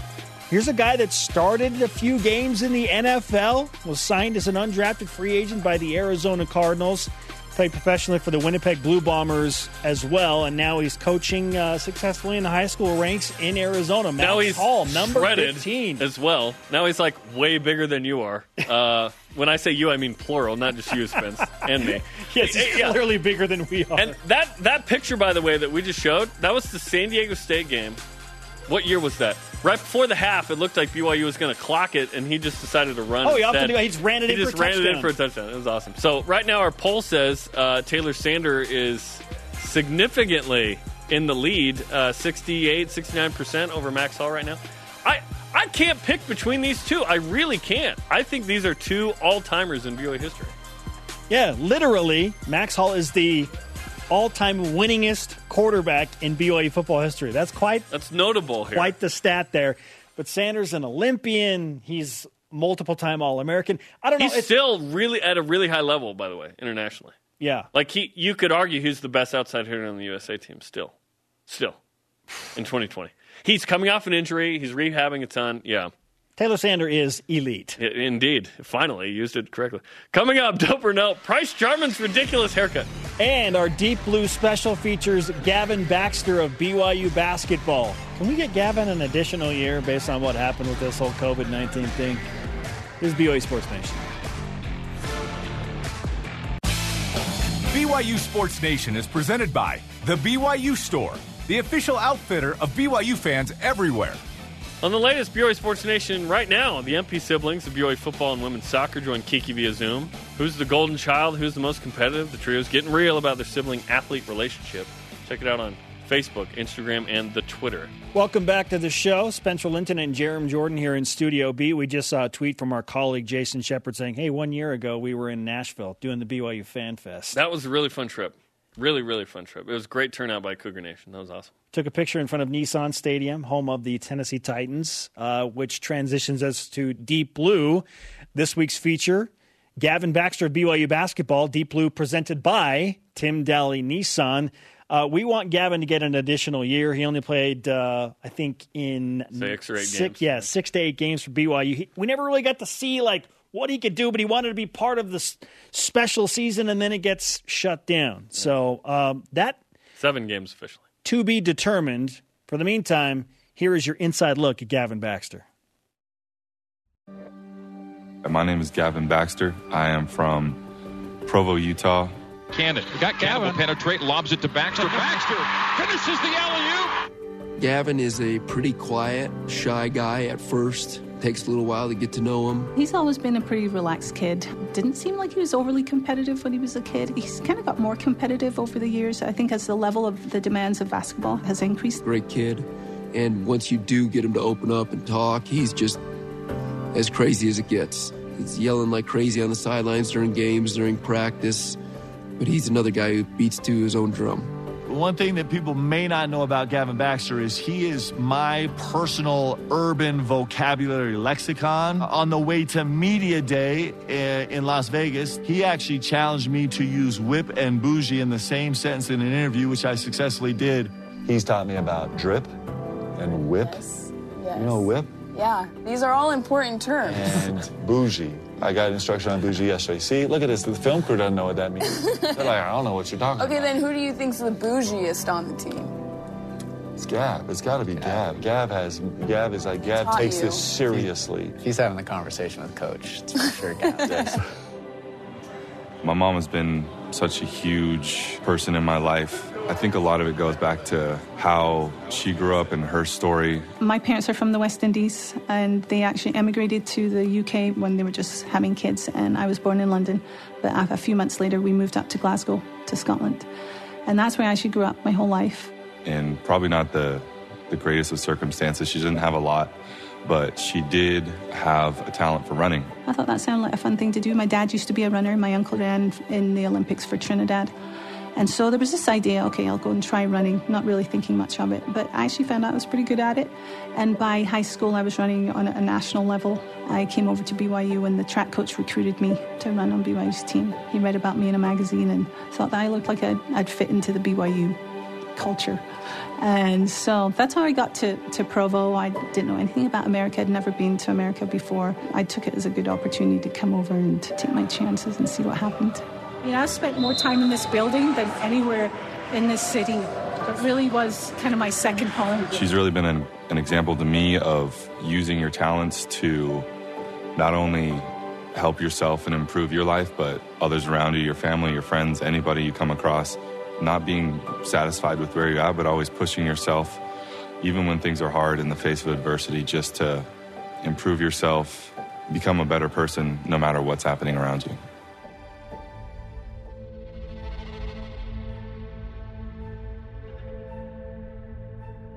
[0.51, 4.55] Here's a guy that started a few games in the NFL, was signed as an
[4.55, 7.09] undrafted free agent by the Arizona Cardinals,
[7.51, 12.35] played professionally for the Winnipeg Blue Bombers as well, and now he's coaching uh, successfully
[12.35, 14.11] in the high school ranks in Arizona.
[14.11, 16.01] Matt now he's Hall, number shredded 15.
[16.01, 16.53] as well.
[16.69, 18.43] Now he's like way bigger than you are.
[18.67, 22.01] Uh, when I say you, I mean plural, not just you, Spence, and me.
[22.35, 22.91] Yes, he's Yeah.
[22.91, 23.97] clearly bigger than we are.
[23.99, 27.07] And that that picture, by the way, that we just showed, that was the San
[27.09, 27.95] Diego State game.
[28.71, 29.37] What year was that?
[29.63, 32.39] Right before the half, it looked like BYU was going to clock it, and he
[32.39, 33.27] just decided to run.
[33.27, 34.77] Oh, he opted to- he just ran it He in for just a ran it
[34.77, 35.01] in touchdown.
[35.01, 35.49] for a touchdown.
[35.49, 35.93] It was awesome.
[35.97, 39.19] So right now, our poll says uh, Taylor Sander is
[39.59, 44.57] significantly in the lead, uh, 68, 69 percent over Max Hall right now.
[45.05, 45.21] I
[45.53, 47.03] I can't pick between these two.
[47.03, 47.99] I really can't.
[48.09, 50.47] I think these are two all timers in BYU history.
[51.29, 53.47] Yeah, literally, Max Hall is the
[54.11, 57.31] all-time winningest quarterback in BYU football history.
[57.31, 58.75] That's quite That's notable here.
[58.77, 59.77] quite the stat there.
[60.15, 61.81] But Sanders an Olympian.
[61.83, 63.79] He's multiple-time All-American.
[64.03, 64.27] I don't know.
[64.29, 67.13] He's still really at a really high level, by the way, internationally.
[67.39, 70.59] yeah, Like he, you could argue he's the best outside hitter on the USA team.
[70.61, 70.91] Still,
[71.45, 71.73] still,
[72.57, 73.09] in 2020,
[73.43, 74.59] he's coming off an injury.
[74.59, 75.61] He's rehabbing a ton.
[75.63, 75.89] Yeah,
[76.37, 77.77] Taylor Sander is elite.
[77.79, 78.47] i- indeed.
[78.63, 79.79] Finally, he used it correctly.
[80.11, 81.13] Coming up, dope or no?
[81.15, 82.85] Price Jarman's ridiculous haircut.
[83.19, 87.95] And our Deep Blue special features Gavin Baxter of BYU basketball.
[88.17, 91.49] Can we get Gavin an additional year based on what happened with this whole COVID
[91.49, 92.17] 19 thing?
[92.99, 93.95] This is BYU Sports Nation.
[97.73, 101.13] BYU Sports Nation is presented by The BYU Store,
[101.47, 104.15] the official outfitter of BYU fans everywhere.
[104.83, 108.41] On the latest BYU Sports Nation right now, the MP siblings of BYU football and
[108.41, 110.09] women's soccer join Kiki via Zoom.
[110.39, 111.37] Who's the golden child?
[111.37, 112.31] Who's the most competitive?
[112.31, 114.87] The trio's getting real about their sibling athlete relationship.
[115.29, 115.75] Check it out on
[116.09, 117.87] Facebook, Instagram, and the Twitter.
[118.15, 119.29] Welcome back to the show.
[119.29, 121.73] Spencer Linton and Jarom Jordan here in Studio B.
[121.73, 124.97] We just saw a tweet from our colleague Jason Shepard saying, Hey, one year ago
[124.97, 127.35] we were in Nashville doing the BYU Fan Fest.
[127.35, 128.35] That was a really fun trip.
[128.77, 129.67] Really, really fun trip.
[129.67, 131.11] It was a great turnout by Cougar Nation.
[131.11, 131.53] That was awesome.
[131.73, 135.81] Took a picture in front of Nissan Stadium, home of the Tennessee Titans, uh, which
[135.81, 137.83] transitions us to Deep Blue.
[138.33, 139.29] This week's feature
[139.77, 144.51] Gavin Baxter of BYU Basketball, Deep Blue, presented by Tim Dahle Nissan.
[144.89, 146.93] Uh, we want Gavin to get an additional year.
[146.93, 150.21] He only played, uh, I think, in Six or eight six, games.
[150.21, 151.75] Yeah, six to eight games for BYU.
[151.75, 154.49] He, we never really got to see like what he could do, but he wanted
[154.49, 155.37] to be part of this
[155.71, 158.27] special season, and then it gets shut down.
[158.29, 159.59] So um, that
[159.97, 160.85] Seven games officially.
[161.05, 162.21] to be determined.
[162.47, 165.45] For the meantime, here is your inside look at Gavin Baxter.
[168.29, 169.55] My name is Gavin Baxter.
[169.71, 170.55] I am from
[171.27, 172.07] Provo, Utah.
[172.51, 172.83] Cannon.
[172.99, 174.83] Got Campbell penetrate, lobs it to Baxter.
[174.87, 175.35] Baxter
[175.77, 177.61] finishes the alley-oop.
[177.61, 181.01] Gavin is a pretty quiet, shy guy at first.
[181.21, 182.75] Takes a little while to get to know him.
[182.75, 184.47] He's always been a pretty relaxed kid.
[184.73, 187.15] Didn't seem like he was overly competitive when he was a kid.
[187.15, 190.31] He's kind of got more competitive over the years, I think, as the level of
[190.31, 192.03] the demands of basketball has increased.
[192.03, 192.65] Great kid.
[193.13, 195.99] And once you do get him to open up and talk, he's just
[196.95, 198.11] as crazy as it gets.
[198.39, 201.77] He's yelling like crazy on the sidelines during games, during practice.
[202.39, 204.41] But he's another guy who beats to his own drum.
[204.91, 209.57] One thing that people may not know about Gavin Baxter is he is my personal
[209.71, 212.01] urban vocabulary lexicon.
[212.01, 216.83] On the way to Media Day eh, in Las Vegas, he actually challenged me to
[216.83, 220.91] use whip and bougie in the same sentence in an interview, which I successfully did.
[221.25, 222.45] He's taught me about drip
[223.17, 223.69] and whip.
[223.71, 224.11] Yes.
[224.59, 227.15] You know whip Yeah, these are all important terms.
[227.47, 228.33] and bougie.
[228.61, 229.99] I got instruction on bougie yesterday.
[229.99, 230.63] See, look at this.
[230.63, 232.19] The film crew doesn't know what that means.
[232.21, 233.63] They're like, I don't know what you're talking Okay, about.
[233.65, 235.87] Okay, then who do you think's the bougiest on the team?
[236.93, 237.49] It's Gab.
[237.49, 238.41] It's got to be Gab.
[238.41, 238.99] Gab has.
[239.27, 240.43] Gab is like Gab Taught takes you.
[240.43, 241.51] this seriously.
[241.59, 243.21] He's having the conversation with coach.
[243.21, 244.27] It's for sure, Gavin.
[246.03, 249.50] My mom has been such a huge person in my life.
[249.71, 253.05] I think a lot of it goes back to how she grew up and her
[253.05, 253.61] story.
[253.79, 257.95] My parents are from the West Indies, and they actually emigrated to the UK when
[257.95, 259.07] they were just having kids.
[259.13, 260.21] And I was born in London,
[260.61, 263.45] but a few months later, we moved up to Glasgow, to Scotland.
[264.07, 265.71] And that's where I actually grew up my whole life.
[266.05, 267.21] and probably not the
[267.69, 268.89] the greatest of circumstances.
[268.89, 269.71] She didn't have a lot,
[270.27, 272.83] but she did have a talent for running.
[273.07, 274.35] I thought that sounded like a fun thing to do.
[274.35, 275.37] My dad used to be a runner.
[275.37, 277.71] My uncle ran in the Olympics for Trinidad.
[278.35, 281.37] And so there was this idea okay, I'll go and try running, not really thinking
[281.37, 281.83] much of it.
[281.87, 283.49] But I actually found out I was pretty good at it.
[283.95, 286.61] And by high school, I was running on a national level.
[286.87, 290.43] I came over to BYU, and the track coach recruited me to run on BYU's
[290.43, 290.73] team.
[290.89, 293.69] He read about me in a magazine and thought that I looked like I'd, I'd
[293.69, 294.75] fit into the BYU
[295.35, 295.79] culture.
[296.39, 298.95] And so that's how I got to, to Provo.
[298.95, 300.41] I didn't know anything about America.
[300.41, 301.95] I'd never been to America before.
[302.13, 305.29] I took it as a good opportunity to come over and take my chances and
[305.29, 306.01] see what happened.
[306.43, 308.91] You know, I've spent more time in this building than anywhere
[309.31, 309.93] in this city.
[309.93, 312.47] It really was kind of my second home.
[312.51, 316.63] She's really been an, an example to me of using your talents to
[317.37, 317.89] not only
[318.55, 322.63] help yourself and improve your life, but others around you, your family, your friends, anybody
[322.63, 323.37] you come across
[323.81, 326.99] not being satisfied with where you're at, but always pushing yourself,
[327.63, 330.23] even when things are hard in the face of adversity, just to
[330.83, 331.93] improve yourself,
[332.31, 334.77] become a better person no matter what's happening around you.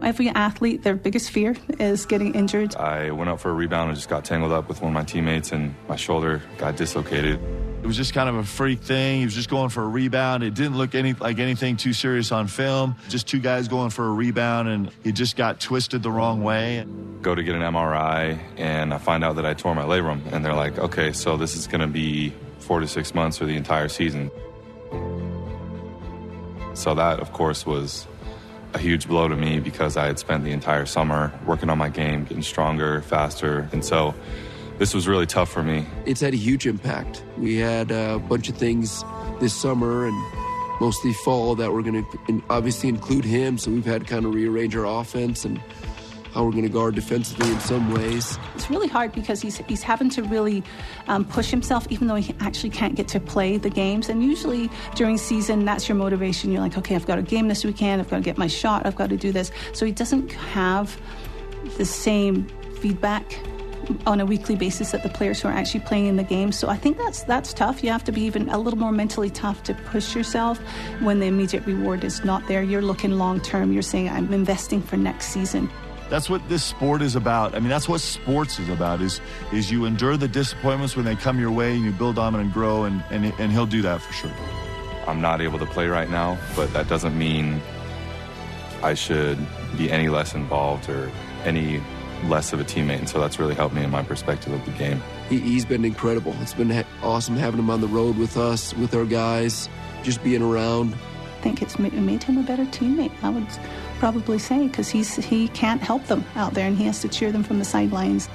[0.05, 2.77] Every athlete, their biggest fear is getting injured.
[2.77, 5.03] I went up for a rebound and just got tangled up with one of my
[5.03, 7.41] teammates, and my shoulder got dislocated.
[7.83, 9.21] It was just kind of a freak thing.
[9.21, 10.43] He was just going for a rebound.
[10.43, 12.97] It didn't look any like anything too serious on film.
[13.09, 16.87] Just two guys going for a rebound, and it just got twisted the wrong way.
[17.23, 20.45] Go to get an MRI, and I find out that I tore my labrum, and
[20.45, 23.57] they're like, "Okay, so this is going to be four to six months or the
[23.57, 24.31] entire season."
[26.75, 28.07] So that, of course, was
[28.75, 31.89] a huge blow to me because I had spent the entire summer working on my
[31.89, 33.69] game, getting stronger, faster.
[33.73, 34.15] And so
[34.79, 35.87] this was really tough for me.
[36.05, 37.23] It's had a huge impact.
[37.39, 39.05] We had a bunch of things
[39.41, 40.33] this summer and
[40.81, 43.59] mostly fall that we're going to obviously include him.
[43.59, 45.61] So we've had to kind of rearrange our offense and
[46.35, 48.39] how we're going to guard defensively in some ways.
[48.57, 50.65] It's really hard because he's, he's having to really
[51.07, 54.09] um, push himself, even though he actually can't get to play the games.
[54.09, 56.51] And usually during season, that's your motivation.
[56.51, 58.01] You're like, okay, I've got a game this weekend.
[58.01, 58.85] I've got to get my shot.
[58.85, 59.53] I've got to do this.
[59.73, 61.01] So he doesn't have
[61.79, 62.49] the same
[62.81, 63.39] feedback
[64.07, 66.53] on a weekly basis that the players who are actually playing in the game.
[66.53, 67.85] So I think that's that's tough.
[67.85, 70.59] You have to be even a little more mentally tough to push yourself
[71.01, 72.63] when the immediate reward is not there.
[72.63, 73.73] You're looking long term.
[73.73, 75.71] You're saying I'm investing for next season.
[76.11, 77.55] That's what this sport is about.
[77.55, 79.01] I mean, that's what sports is about.
[79.01, 79.21] Is
[79.53, 82.41] is you endure the disappointments when they come your way, and you build on it
[82.41, 84.33] and grow, and and, and he'll do that for sure.
[85.07, 87.61] I'm not able to play right now, but that doesn't mean
[88.83, 89.39] I should
[89.77, 91.11] be any less involved or
[91.45, 91.83] any
[92.25, 92.99] less of a teammate.
[92.99, 95.03] And so that's really helped me in my perspective of the game.
[95.29, 96.35] He, has been incredible.
[96.41, 99.69] It's been ha- awesome having him on the road with us, with our guys,
[100.03, 100.95] just being around.
[100.95, 103.13] I think it's made him a better teammate.
[103.23, 103.47] I would
[103.99, 107.33] probably say because he's he can't help them out there and he has to cheer
[107.33, 108.29] them from the sidelines.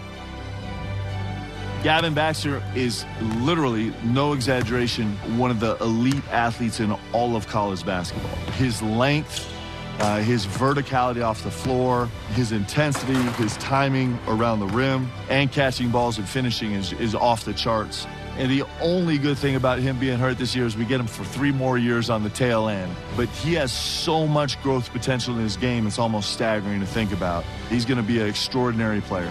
[1.84, 3.06] Gavin Baxter is
[3.38, 8.36] literally, no exaggeration, one of the elite athletes in all of college basketball.
[8.52, 9.50] His length,
[10.00, 15.90] uh, his verticality off the floor, his intensity, his timing around the rim, and catching
[15.90, 18.06] balls and finishing is, is off the charts.
[18.40, 21.08] And the only good thing about him being hurt this year is we get him
[21.08, 22.96] for three more years on the tail end.
[23.18, 27.12] But he has so much growth potential in his game, it's almost staggering to think
[27.12, 27.44] about.
[27.68, 29.30] He's going to be an extraordinary player.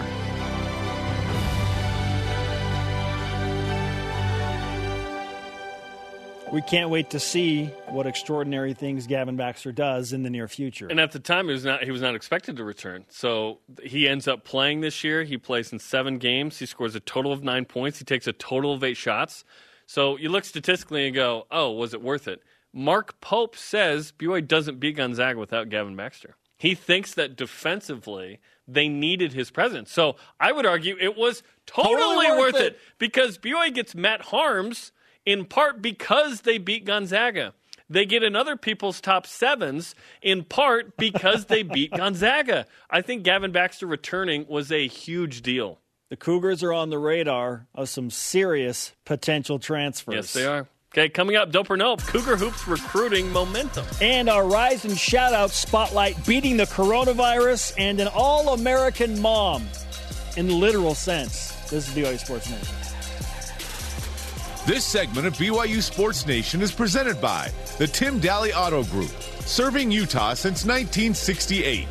[6.51, 10.87] We can't wait to see what extraordinary things Gavin Baxter does in the near future.
[10.87, 13.05] And at the time, he was not he was not expected to return.
[13.09, 15.23] So he ends up playing this year.
[15.23, 16.59] He plays in seven games.
[16.59, 17.99] He scores a total of nine points.
[17.99, 19.43] He takes a total of eight shots.
[19.85, 22.41] So you look statistically and go, "Oh, was it worth it?"
[22.73, 26.35] Mark Pope says BYU doesn't beat Gonzaga without Gavin Baxter.
[26.57, 29.91] He thinks that defensively they needed his presence.
[29.91, 32.73] So I would argue it was totally, totally worth, worth it.
[32.73, 34.91] it because BYU gets Matt Haarms
[35.29, 37.53] in part because they beat Gonzaga.
[37.87, 42.65] They get another people's top sevens in part because they beat Gonzaga.
[42.89, 45.79] I think Gavin Baxter returning was a huge deal.
[46.09, 50.15] The Cougars are on the radar of some serious potential transfers.
[50.15, 50.67] Yes, they are.
[50.91, 53.85] Okay, coming up, Dope or Nope, Cougar Hoops recruiting momentum.
[54.01, 59.67] And our Rise and Shout Out Spotlight beating the coronavirus and an all American mom
[60.37, 61.51] in the literal sense.
[61.69, 62.88] This is BYU Sports Nation.
[64.69, 67.49] This segment of BYU Sports Nation is presented by
[67.79, 69.09] the Tim Dahle Auto Group,
[69.41, 71.87] serving Utah since 1968.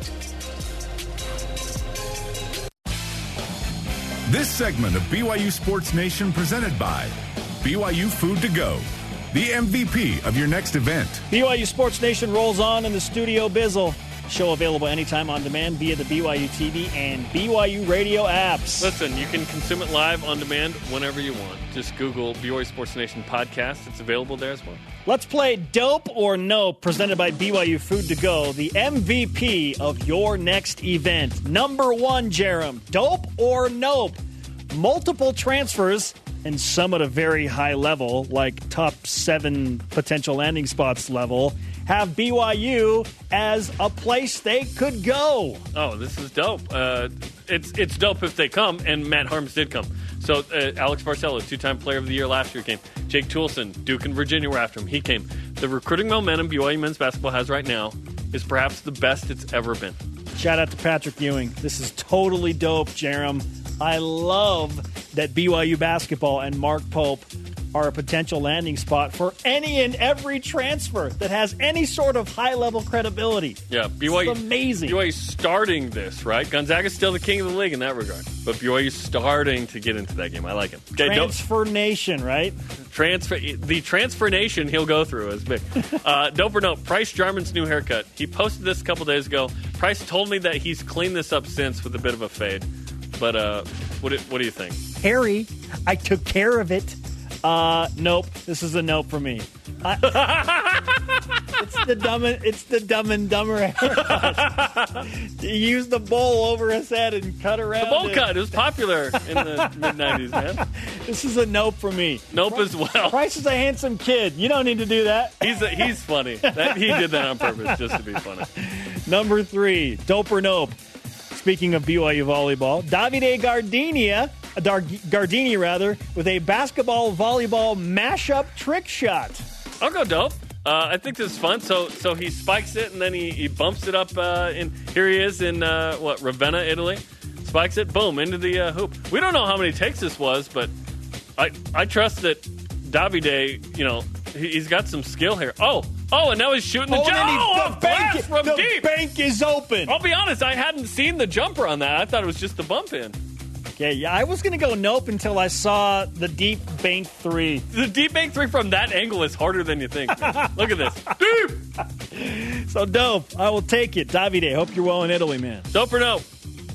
[4.29, 7.05] This segment of BYU Sports Nation presented by
[7.63, 8.79] BYU Food to Go,
[9.33, 11.09] the MVP of your next event.
[11.31, 13.93] BYU Sports Nation rolls on in the studio Bizzle.
[14.29, 18.81] Show available anytime on demand via the BYU TV and BYU radio apps.
[18.83, 21.57] Listen, you can consume it live on demand whenever you want.
[21.73, 23.87] Just Google BYU Sports Nation podcast.
[23.87, 24.77] It's available there as well.
[25.05, 30.37] Let's play Dope or Nope, presented by BYU Food to Go, the MVP of your
[30.37, 31.47] next event.
[31.47, 34.13] Number one, Jarom, Dope or Nope?
[34.75, 36.13] Multiple transfers
[36.45, 41.53] and some at a very high level, like top seven potential landing spots level,
[41.89, 45.57] have BYU as a place they could go.
[45.75, 46.61] Oh, this is dope.
[46.69, 47.09] Uh,
[47.47, 49.87] it's it's dope if they come, and Matt Haarms did come.
[50.19, 52.77] So uh, Alex Barcelo, two-time Player of the Year last year, came.
[53.07, 54.85] Jake Toolson, Duke and Virginia were after him.
[54.85, 55.27] He came.
[55.55, 57.91] The recruiting momentum BYU men's basketball has right now
[58.33, 59.95] is perhaps the best it's ever been.
[60.37, 61.49] Shout out to Patrick Ewing.
[61.61, 63.43] This is totally dope, Jarom.
[63.81, 64.75] I love
[65.15, 67.25] that BYU basketball and Mark Pope
[67.75, 72.27] are a potential landing spot for any and every transfer that has any sort of
[72.33, 73.55] high level credibility.
[73.69, 74.89] Yeah, BYU It's amazing.
[74.89, 76.49] BYU starting this right.
[76.49, 79.79] Gonzaga's still the king of the league in that regard, but BYU is starting to
[79.79, 80.45] get into that game.
[80.45, 80.81] I like him.
[80.93, 82.53] Okay, don't- Transfer Nation, right?
[82.91, 85.61] transfer the transfer nation he'll go through is big.
[86.05, 88.05] Uh, dope or no, Price Jarman's new haircut.
[88.15, 89.49] He posted this a couple days ago.
[89.73, 92.65] Price told me that he's cleaned this up since with a bit of a fade.
[93.19, 93.63] But uh,
[94.01, 94.73] what do, what do you think?
[95.03, 95.45] Harry,
[95.85, 96.95] I took care of it.
[97.43, 98.29] Uh, nope.
[98.45, 99.41] This is a nope for me.
[99.83, 99.97] I-
[101.61, 102.25] it's the dumb.
[102.25, 105.05] It's the dumb and dumber haircut.
[105.39, 107.85] he used the bowl over his head and cut around.
[107.85, 108.15] The bowl it.
[108.15, 110.67] cut it was popular in the mid '90s, man.
[111.05, 112.19] This is a nope for me.
[112.33, 113.09] Nope as well.
[113.09, 114.33] Price is a handsome kid.
[114.33, 115.33] You don't need to do that.
[115.41, 116.35] He's a, he's funny.
[116.35, 118.43] That, he did that on purpose just to be funny.
[119.07, 120.71] Number three, dope or nope.
[121.39, 128.53] Speaking of BYU volleyball, Davide Gardenia, uh, Dar- Gardini rather, with a basketball volleyball mashup
[128.57, 129.31] trick shot.
[129.81, 130.33] I'll go dope.
[130.65, 131.61] Uh, I think this is fun.
[131.61, 134.15] So so he spikes it and then he, he bumps it up.
[134.17, 136.97] Uh, in here he is in uh, what Ravenna, Italy.
[137.45, 138.93] Spikes it, boom, into the uh, hoop.
[139.09, 140.69] We don't know how many takes this was, but
[141.37, 144.03] I I trust that Davide, you know,
[144.33, 145.53] he's got some skill here.
[145.59, 147.17] Oh oh, and now he's shooting the Oh, jump.
[147.17, 148.83] and then he- Oh, the bank- from the deep.
[148.83, 149.89] bank is open.
[149.89, 151.99] I'll be honest, I hadn't seen the jumper on that.
[152.01, 153.11] I thought it was just the bump in.
[153.69, 157.59] Okay, yeah, I was going to go nope until I saw the deep bank three.
[157.59, 160.09] The deep bank three from that angle is harder than you think.
[160.57, 160.93] Look at this.
[161.17, 162.69] Deep.
[162.69, 163.39] So dope.
[163.39, 164.09] I will take it.
[164.09, 165.61] Davide, hope you're well in Italy, man.
[165.71, 166.19] Dope or no?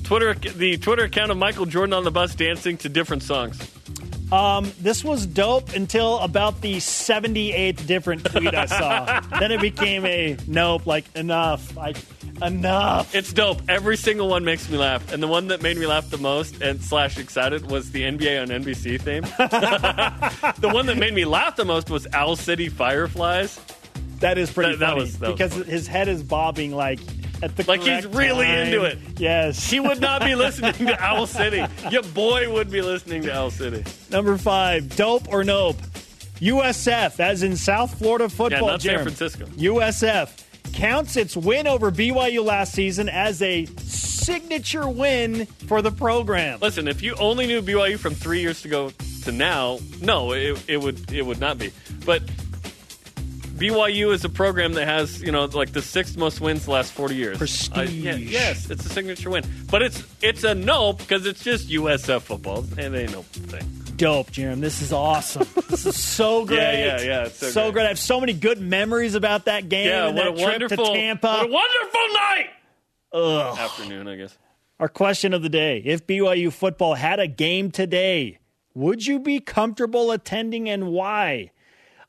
[0.03, 3.59] Twitter, the Twitter account of Michael Jordan on the bus dancing to different songs.
[4.31, 9.19] Um, this was dope until about the 78th different tweet I saw.
[9.39, 11.75] then it became a nope, like enough.
[11.75, 11.97] Like
[12.41, 13.13] enough.
[13.13, 13.61] It's dope.
[13.69, 16.61] Every single one makes me laugh, and the one that made me laugh the most
[16.61, 19.21] and slash excited was the NBA on NBC theme.
[20.59, 23.59] the one that made me laugh the most was Owl City Fireflies.
[24.21, 25.65] That is pretty That- that funny was- that was because funny.
[25.65, 26.99] his head is bobbing like
[27.43, 28.67] at the Like he's really time.
[28.67, 28.97] into it.
[29.17, 29.69] Yes.
[29.69, 31.63] He would not be listening to Owl City.
[31.91, 33.83] Your boy would be listening to Owl City.
[34.09, 35.77] Number five, dope or nope?
[36.39, 38.61] USF, as in South Florida football.
[38.61, 39.45] Yeah, not San Francisco.
[39.45, 40.41] USF
[40.73, 46.59] counts its win over BYU last season as a signature win for the program.
[46.61, 48.91] Listen, if you only knew BYU from three years ago
[49.23, 51.71] to now, no, it, it would it would not be.
[52.05, 52.23] But
[53.55, 56.91] BYU is a program that has you know like the sixth most wins the last
[56.91, 57.37] forty years.
[57.37, 57.77] Prestige.
[57.77, 61.69] Uh, yeah, yes, it's a signature win, but it's it's a no because it's just
[61.69, 63.63] USF football and it ain't no thing.
[63.95, 64.59] Dope, Jarom.
[64.59, 65.47] This is awesome.
[65.69, 66.57] this is so great.
[66.57, 67.73] Yeah, yeah, yeah, so so great.
[67.73, 67.85] great.
[67.85, 70.51] I have so many good memories about that game Yeah, and what that a trip
[70.69, 71.27] wonderful to Tampa.
[71.27, 72.47] what a wonderful night.
[73.13, 73.57] Ugh.
[73.59, 74.37] Afternoon, I guess.
[74.81, 78.39] Our question of the day If BYU football had a game today,
[78.73, 81.51] would you be comfortable attending and why?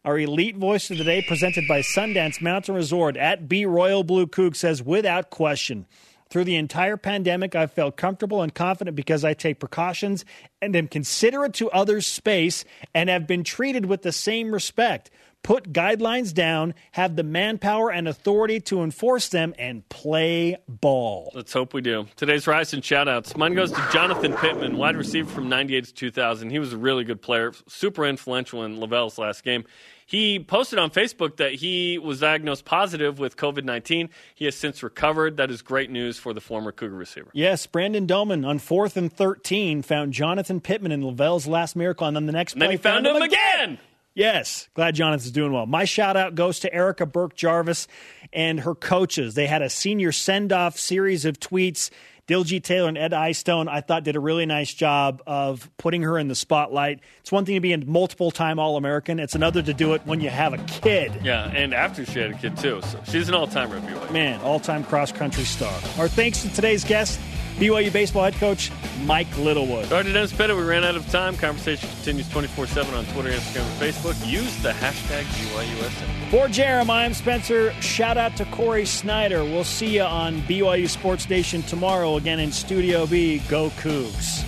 [0.06, 4.28] Our elite voice of the day, presented by Sundance Mountain Resort at B Royal Blue
[4.28, 5.84] Kook, says without question.
[6.30, 10.24] Through the entire pandemic, I've felt comfortable and confident because I take precautions
[10.62, 15.10] and am considerate to others' space and have been treated with the same respect.
[15.42, 21.32] Put guidelines down, have the manpower and authority to enforce them, and play ball.
[21.34, 22.06] Let's hope we do.
[22.14, 23.36] Today's rise and shout outs.
[23.36, 26.50] Mine goes to Jonathan Pittman, wide receiver from 98 to 2000.
[26.50, 29.64] He was a really good player, super influential in LaVell's last game.
[30.08, 34.08] He posted on Facebook that he was diagnosed positive with COVID 19.
[34.36, 35.36] He has since recovered.
[35.36, 37.30] That is great news for the former Cougar receiver.
[37.34, 42.14] Yes, Brandon Doman on fourth and 13 found Jonathan Pittman in LaVell's last miracle, and
[42.14, 43.78] then the next And then play he found him again.
[44.14, 45.66] Yes, glad Jonathan's doing well.
[45.66, 47.86] My shout out goes to Erica Birk Jarvis
[48.32, 49.34] and her coaches.
[49.34, 51.90] They had a senior send off series of tweets
[52.26, 56.18] Diljeet Taylor and Ed Eyestone, I thought, did a really nice job of putting her
[56.18, 57.00] in the spotlight.
[57.20, 60.02] It's one thing to be a multiple time All American, it's another to do it
[60.04, 61.12] when you have a kid.
[61.22, 62.82] Yeah, and after she had a kid, too.
[62.82, 64.10] So she's an all at BYU.
[64.10, 65.72] Man, all time cross country star.
[65.98, 67.20] Our thanks to today's guest,
[67.56, 68.70] BYU baseball head coach
[69.04, 69.90] Mike Littlewood.
[69.90, 71.36] All right, Dennis Pettit, we ran out of time.
[71.36, 74.26] Conversation continues 24 7 on Twitter, Instagram, and Facebook.
[74.30, 76.30] Use the hashtag BYUSN.
[76.30, 77.72] For Jarom, I'm Spencer.
[77.80, 79.42] Shout out to Corey Snyder.
[79.44, 83.38] We'll see you on BYU Sports Nation tomorrow again in Studio B.
[83.48, 84.44] Go Cougs.